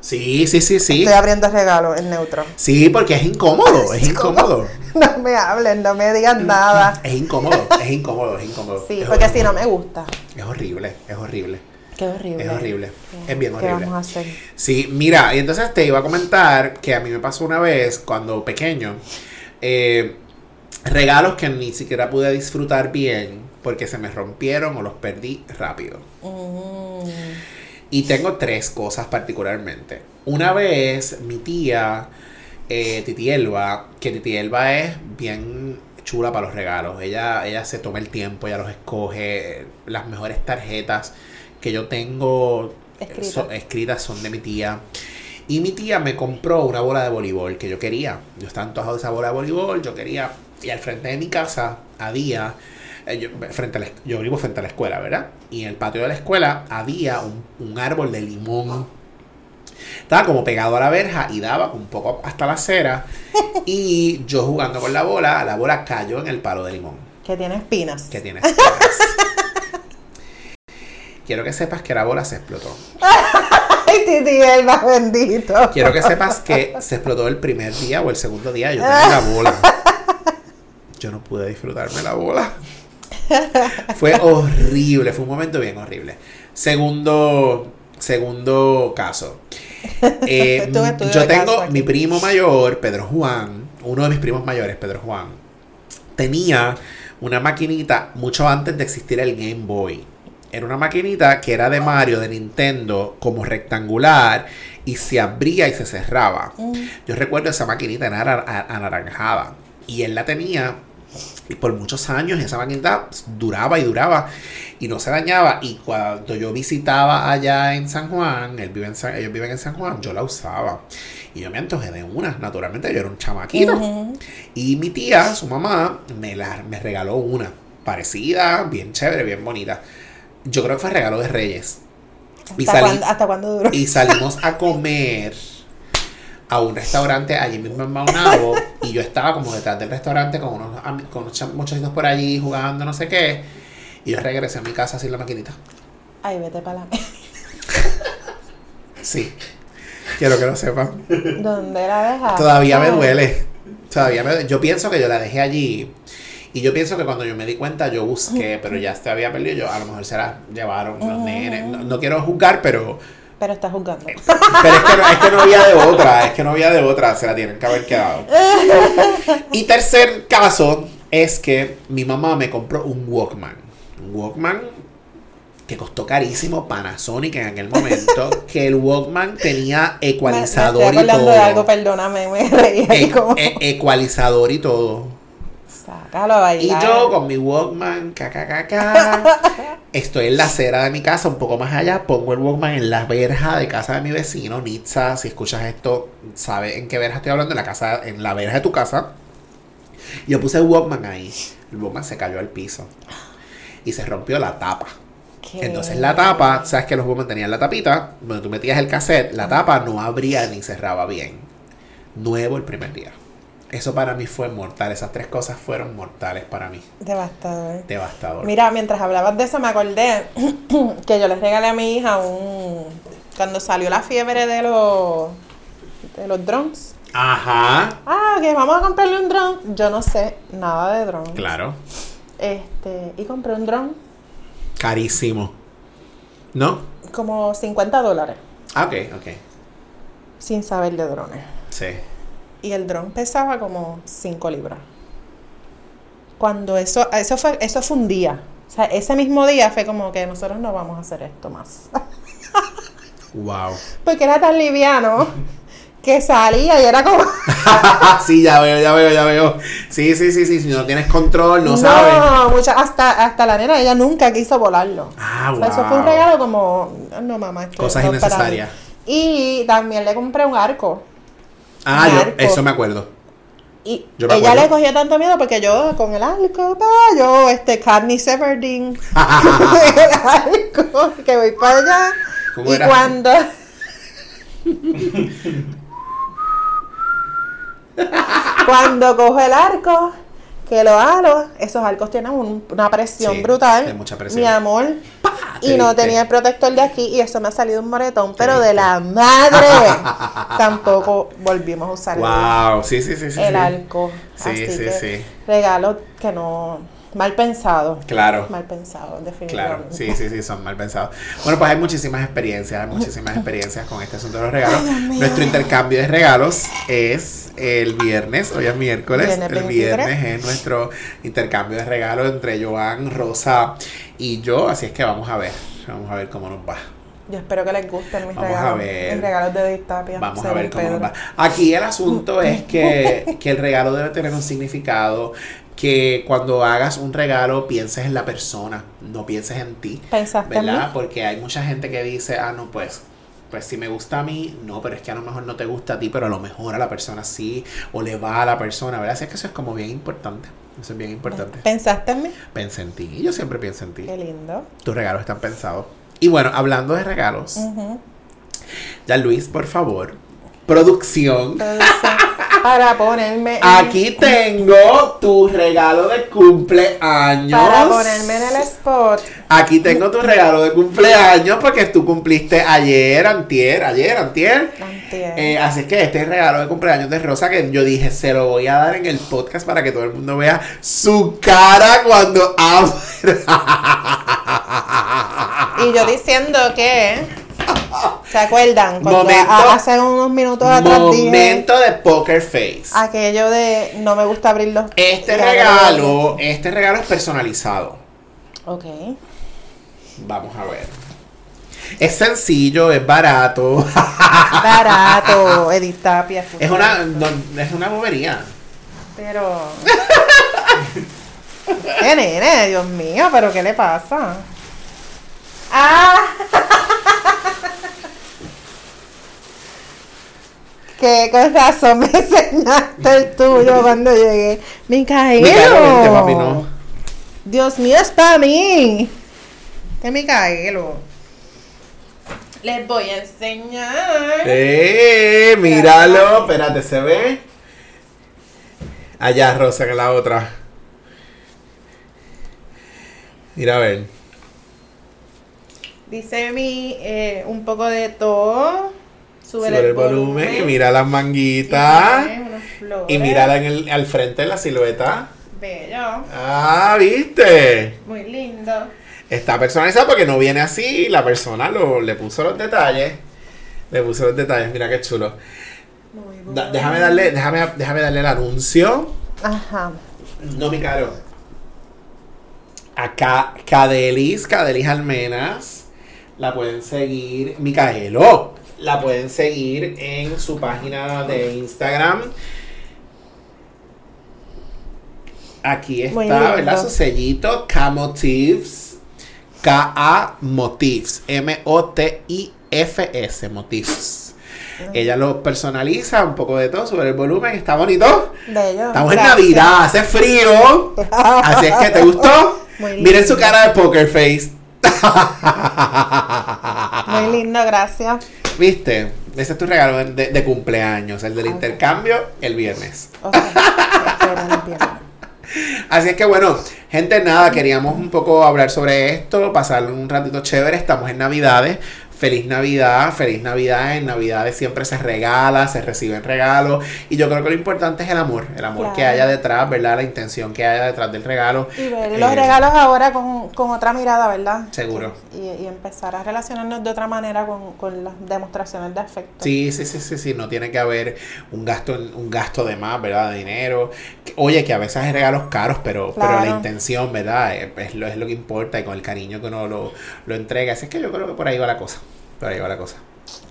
[0.00, 1.02] Sí, sí, sí, sí.
[1.02, 2.44] Estoy abriendo el regalo en neutro.
[2.54, 4.66] Sí, porque es incómodo, es incómodo.
[4.94, 7.00] No me hablen, no me digan nada.
[7.04, 8.84] Es incómodo, es incómodo, es incómodo.
[8.88, 10.04] Sí, es porque si no me gusta.
[10.34, 11.60] Es horrible, es horrible.
[11.98, 12.44] Qué horrible.
[12.44, 12.90] Es horrible.
[13.26, 13.86] Es bien ¿Qué horrible.
[13.86, 14.26] vamos a hacer?
[14.54, 17.98] Sí, mira, y entonces te iba a comentar que a mí me pasó una vez
[17.98, 18.94] cuando pequeño,
[19.60, 20.14] eh,
[20.84, 25.98] regalos que ni siquiera pude disfrutar bien porque se me rompieron o los perdí rápido.
[26.22, 27.08] Mm.
[27.90, 30.00] Y tengo tres cosas particularmente.
[30.24, 32.10] Una vez mi tía,
[32.68, 37.02] eh, Titi Elba, que Titi Elba es bien chula para los regalos.
[37.02, 39.66] Ella, ella se toma el tiempo, ella los escoge.
[39.86, 41.12] Las mejores tarjetas
[41.60, 43.32] que yo tengo Escritas.
[43.32, 44.80] so- escritas son de mi tía.
[45.48, 48.20] Y mi tía me compró una bola de voleibol que yo quería.
[48.38, 50.30] Yo estaba antojado de esa bola de voleibol, yo quería.
[50.62, 52.54] Y al frente de mi casa había.
[53.06, 55.28] eh, yo, frente a la, yo vivo frente a la escuela, ¿verdad?
[55.50, 58.86] Y en el patio de la escuela había un, un árbol de limón.
[60.02, 63.06] Estaba como pegado a la verja y daba un poco hasta la acera.
[63.70, 66.94] Y yo jugando con la bola, la bola cayó en el palo de limón
[67.26, 68.04] Que tiene espinas.
[68.04, 68.98] que tiene espinas.
[71.28, 72.74] Quiero que sepas que la bola se explotó.
[73.86, 75.52] Ay, Titi Elba, bendito.
[75.74, 78.72] Quiero que sepas que se explotó el primer día o el segundo día.
[78.72, 79.54] Yo tenía la bola.
[80.98, 82.54] Yo no pude disfrutarme la bola.
[83.96, 86.16] Fue horrible, fue un momento bien horrible.
[86.54, 89.40] Segundo, segundo caso.
[90.26, 90.72] Eh,
[91.12, 95.26] yo tengo mi primo mayor, Pedro Juan, uno de mis primos mayores, Pedro Juan.
[96.16, 96.74] tenía
[97.20, 100.04] una maquinita mucho antes de existir el Game Boy.
[100.50, 104.46] Era una maquinita que era de Mario, de Nintendo, como rectangular
[104.84, 106.52] y se abría y se cerraba.
[107.06, 109.54] Yo recuerdo esa maquinita era anaranjada
[109.86, 110.74] y él la tenía
[111.48, 114.28] y por muchos años esa maquinita duraba y duraba
[114.78, 115.58] y no se dañaba.
[115.62, 119.58] Y cuando yo visitaba allá en San Juan, él vive en San- ellos viven en
[119.58, 120.80] San Juan, yo la usaba.
[121.34, 123.72] Y yo me antojé de una, naturalmente yo era un chamaquito.
[124.54, 127.50] Y mi tía, su mamá, me, la, me regaló una
[127.84, 129.80] parecida, bien chévere, bien bonita.
[130.44, 131.78] Yo creo que fue regalo de Reyes.
[132.56, 133.70] Y, ¿Hasta, salí- cuándo, ¿Hasta cuándo duró?
[133.72, 135.34] y salimos a comer
[136.48, 138.54] a un restaurante allí mismo en Maunabo.
[138.82, 140.80] Y yo estaba como detrás del restaurante con unos,
[141.10, 143.42] con unos muchachitos por allí jugando, no sé qué.
[144.04, 145.52] Y yo regresé a mi casa sin la maquinita.
[146.22, 146.86] Ay, vete para la...
[149.02, 149.32] Sí.
[150.18, 151.04] Quiero que lo sepan.
[151.42, 152.42] ¿Dónde la dejaste?
[152.42, 153.46] Todavía me duele.
[153.92, 155.92] Todavía me Yo pienso que yo la dejé allí.
[156.52, 159.30] Y yo pienso que cuando yo me di cuenta, yo busqué, pero ya se había
[159.32, 159.54] perdido.
[159.56, 161.64] Yo, a lo mejor se la llevaron los nenes.
[161.66, 162.98] No, no quiero juzgar, pero.
[163.38, 164.04] Pero estás juzgando.
[164.06, 164.18] Pero
[164.74, 166.26] es que, no, es que no había de otra.
[166.26, 167.14] Es que no había de otra.
[167.14, 168.24] Se la tienen que haber quedado.
[169.52, 173.54] Y tercer caso es que mi mamá me compró un Walkman.
[174.02, 174.62] Un Walkman
[175.66, 178.30] que costó carísimo Panasonic en aquel momento.
[178.52, 181.30] que el Walkman tenía Me- ecualizador me estoy y todo.
[181.30, 183.34] de algo, perdóname, me reí ahí E- como...
[183.36, 185.17] e- ecualizador y todo.
[186.10, 190.84] Sácalo a Y yo con mi Walkman, ca, ca, ca, ca, estoy en la acera
[190.84, 193.94] de mi casa, un poco más allá, pongo el Walkman en la verja de casa
[193.94, 197.64] de mi vecino, Nitza, si escuchas esto, sabe en qué verja estoy hablando, en la
[197.64, 199.12] casa, en la verja de tu casa.
[200.26, 201.30] Yo puse el Walkman ahí,
[201.72, 202.88] el Walkman se cayó al piso
[203.84, 204.86] y se rompió la tapa.
[205.42, 205.66] ¿Qué?
[205.66, 209.34] Entonces la tapa, sabes que los Walkman tenían la tapita, donde tú metías el cassette,
[209.34, 211.38] la tapa no abría ni cerraba bien.
[212.16, 213.12] Nuevo el primer día.
[213.70, 216.82] Eso para mí fue mortal, esas tres cosas fueron mortales para mí.
[217.00, 217.86] Devastador.
[217.86, 218.44] Devastador.
[218.46, 220.26] Mira, mientras hablabas de eso me acordé
[221.06, 222.86] que yo les regalé a mi hija un...
[223.36, 225.28] Cuando salió la fiebre de los...
[226.16, 226.94] De los drones.
[227.12, 227.90] Ajá.
[228.06, 229.58] Ah, que vamos a comprarle un drone.
[229.74, 231.30] Yo no sé nada de drones.
[231.34, 231.74] Claro.
[232.38, 233.90] Este, y compré un drone
[234.78, 235.52] Carísimo.
[236.54, 236.80] ¿No?
[237.12, 238.36] como 50 dólares,
[238.74, 239.26] Ah, ok, ok.
[240.38, 241.40] sin saber de drones.
[241.70, 241.86] Sí.
[242.62, 244.78] Y el dron pesaba como 5 libras.
[246.38, 248.40] Cuando eso, eso fue, eso fue un día.
[248.68, 251.88] O sea, ese mismo día fue como que nosotros no vamos a hacer esto más.
[253.34, 253.72] Wow.
[254.04, 255.26] Porque era tan liviano
[256.02, 257.18] que salía y era como.
[258.26, 259.58] sí, ya veo, ya veo, ya veo.
[259.90, 260.60] Sí, sí, sí, sí.
[260.60, 262.14] Si no tienes control, no, sabes.
[262.14, 265.10] No, mucha, hasta, hasta la nena, ella nunca quiso volarlo.
[265.18, 265.62] Ah, O wow.
[265.64, 266.90] sea, eso fue un regalo como.
[267.20, 268.42] No, mamá, esto Cosas no es para mí".
[268.56, 268.70] innecesarias.
[269.04, 271.02] Y también le compré un arco.
[271.84, 273.08] Ah, yo, eso me acuerdo.
[273.84, 274.62] Y Yo me ella acuerdo.
[274.62, 276.86] le cogió tanto miedo porque yo con el arco, pa,
[277.18, 282.10] yo, este, Katniss Everdeen, el arco, que voy para allá.
[282.54, 282.88] ¿Cómo Y era?
[282.88, 283.30] cuando.
[288.66, 290.12] cuando cojo el arco,
[290.68, 293.86] que lo halo, esos arcos tienen un- una presión Sí, brutal.
[293.86, 294.42] de mucha presión.
[294.42, 294.84] Mi amor.
[294.86, 295.28] Te
[295.60, 298.60] Y no tenía el protector de aquí y eso me ha salido un moretón, pero
[298.60, 299.66] de la madre.
[300.58, 303.40] Tampoco volvimos a usar el- Wow, sí, sí, sí, sí.
[303.40, 304.12] el.
[304.34, 305.24] Sí, Así sí, que sí.
[305.46, 306.78] regalo que no.
[307.14, 307.98] Mal pensado.
[308.06, 308.46] Claro.
[308.50, 309.94] Mal pensado, Claro, definitivamente.
[309.96, 311.10] sí, sí, sí, son mal pensados.
[311.42, 314.82] Bueno, pues hay muchísimas experiencias, hay muchísimas experiencias con este asunto de los regalos.
[314.82, 319.26] Nuestro intercambio de regalos es el viernes, hoy es miércoles.
[319.26, 319.96] Viernes el 23.
[319.96, 320.90] viernes es nuestro
[321.22, 323.74] intercambio de regalos entre Joan, Rosa
[324.18, 325.52] y yo, así es que vamos a ver,
[325.86, 326.76] vamos a ver cómo nos va.
[327.30, 328.78] Yo espero que les gusten mis Vamos a regalos.
[328.78, 329.12] ver.
[329.14, 330.18] Mis regalos de distapia.
[330.18, 331.12] Vamos a ver cómo nos va.
[331.36, 335.34] Aquí el asunto es que, que el regalo debe tener un significado,
[335.78, 340.02] que cuando hagas un regalo pienses en la persona, no pienses en ti.
[340.10, 340.86] ¿Pensaste en ¿verdad?
[340.88, 340.90] mí?
[340.92, 343.02] Porque hay mucha gente que dice, ah, no, pues,
[343.48, 345.66] pues si me gusta a mí, no, pero es que a lo mejor no te
[345.66, 348.46] gusta a ti, pero a lo mejor a la persona sí, o le va a
[348.46, 349.14] la persona, ¿verdad?
[349.14, 350.48] Así es que eso es como bien importante.
[350.80, 351.60] Eso es bien importante.
[351.62, 352.30] ¿Pensaste en mí?
[352.52, 353.08] Pensa en ti.
[353.16, 354.02] Y yo siempre pienso en ti.
[354.02, 354.64] Qué lindo.
[354.82, 355.86] Tus regalos están pensados.
[356.18, 357.56] Y bueno, hablando de regalos,
[359.06, 360.14] ya Luis, por favor,
[360.66, 361.56] producción.
[361.56, 362.16] Producción,
[362.62, 363.56] para ponerme.
[363.56, 367.60] en- Aquí tengo tu regalo de cumpleaños.
[367.60, 369.20] Para ponerme en el spot.
[369.48, 374.70] Aquí tengo tu regalo de cumpleaños porque tú cumpliste ayer, antier, ayer, antier.
[374.80, 375.34] Antier.
[375.36, 378.32] Eh, así que este es el regalo de cumpleaños de Rosa que yo dije, se
[378.34, 382.02] lo voy a dar en el podcast para que todo el mundo vea su cara
[382.04, 382.94] cuando abra.
[385.78, 387.18] Y yo diciendo que
[388.30, 389.00] ¿Se acuerdan?
[389.02, 392.82] Cuando Momento- a- hace unos minutos atrás dije Momento de poker face.
[392.94, 397.96] aquello de no me gusta abrir los Este regalo, este regalo es personalizado.
[398.66, 398.84] Ok.
[400.18, 400.86] Vamos a ver.
[401.98, 403.76] Es sencillo, es barato.
[404.52, 406.44] Barato, Edith Tapia.
[406.58, 407.26] es una, no,
[407.62, 408.40] es una bobería.
[409.16, 409.62] Pero.
[412.00, 412.68] ¿Qué nene?
[412.68, 414.36] Dios mío, pero ¿qué le pasa?
[415.72, 416.16] ¡Ah!
[420.98, 424.60] Que con razón me enseñaste el tuyo cuando llegué.
[424.88, 425.14] Vente,
[426.10, 426.66] papi, no.
[427.44, 429.08] Dios mío, es para mí.
[430.02, 430.96] Que Micaelo.
[432.62, 434.42] Les voy a enseñar.
[434.44, 435.56] ¡Eh!
[435.58, 436.40] Míralo.
[436.40, 437.38] Espérate, ¿se ve?
[439.18, 440.50] Allá, Rosa, que la otra.
[443.54, 444.04] Mira a ver.
[446.06, 448.92] Dice mi eh, un poco de todo.
[449.48, 452.26] Sube, Sube el volumen y mira las manguitas.
[453.08, 453.14] Y.
[453.14, 455.28] Y mírala en el, al frente de la silueta.
[455.60, 456.24] Bello.
[456.34, 457.98] Ah, ¿viste?
[458.06, 458.72] Muy lindo.
[459.30, 461.08] Está personalizado porque no viene así.
[461.08, 463.14] La persona lo, le puso los detalles.
[463.90, 464.70] Le puso los detalles.
[464.72, 465.32] Mira qué chulo.
[466.12, 466.72] Muy Da- bueno.
[466.72, 469.12] déjame darle, déjame, déjame darle el anuncio.
[469.42, 469.92] Ajá.
[470.58, 471.12] No, mi caro.
[472.96, 475.84] Acá, Cadelis, Cadelis Almenas.
[476.36, 477.56] La pueden seguir.
[477.58, 478.54] Micaelo.
[478.78, 482.22] La pueden seguir en su página de Instagram.
[485.62, 486.54] Aquí está.
[486.54, 486.82] ¿verdad?
[486.82, 487.66] Su sellito.
[487.68, 488.98] K-Motifs.
[489.62, 491.22] K-A Motifs.
[491.26, 492.28] M-O-T-I-F-S.
[493.48, 494.28] Motifs.
[494.92, 498.32] Ella lo personaliza, un poco de todo, sube el volumen, está bonito.
[498.46, 498.86] Bello.
[498.86, 499.18] Estamos en.
[499.18, 500.94] Navidad, hace frío.
[501.10, 502.60] Así es que, ¿te gustó?
[502.78, 504.52] Muy Miren su cara de poker face.
[507.08, 508.24] Muy lindo, gracias.
[508.58, 509.12] ¿Viste?
[509.36, 513.10] Ese es tu regalo de, de cumpleaños, el del intercambio el viernes.
[513.22, 513.36] Ok.
[513.36, 514.88] Esperen el viernes.
[515.88, 516.58] Así es que bueno,
[516.90, 521.78] gente, nada, queríamos un poco hablar sobre esto, pasar un ratito chévere, estamos en Navidades.
[522.18, 523.96] Feliz Navidad, feliz Navidad.
[523.96, 526.84] En Navidades siempre se regala, se reciben regalos.
[527.08, 529.96] Y yo creo que lo importante es el amor, el amor que haya detrás, ¿verdad?
[529.96, 531.68] La intención que haya detrás del regalo.
[531.76, 534.66] Y ver Eh, los regalos ahora con, con otra mirada, ¿verdad?
[534.72, 535.14] Seguro.
[535.32, 539.44] Y, y empezar a relacionarnos de otra manera con, con las demostraciones de afecto.
[539.44, 541.16] Sí, sí, sí, sí, sí, no tiene que haber
[541.52, 543.30] un gasto, un gasto de más, ¿verdad?
[543.30, 543.92] De dinero.
[544.34, 547.54] Oye, que a veces hay regalos caros, pero, pero la intención, ¿verdad?
[547.54, 549.92] Es, es lo, es lo que importa y con el cariño que uno lo,
[550.26, 550.72] lo entrega.
[550.72, 552.00] Así es que yo creo que por ahí va la cosa.
[552.38, 552.96] Por ahí va la cosa.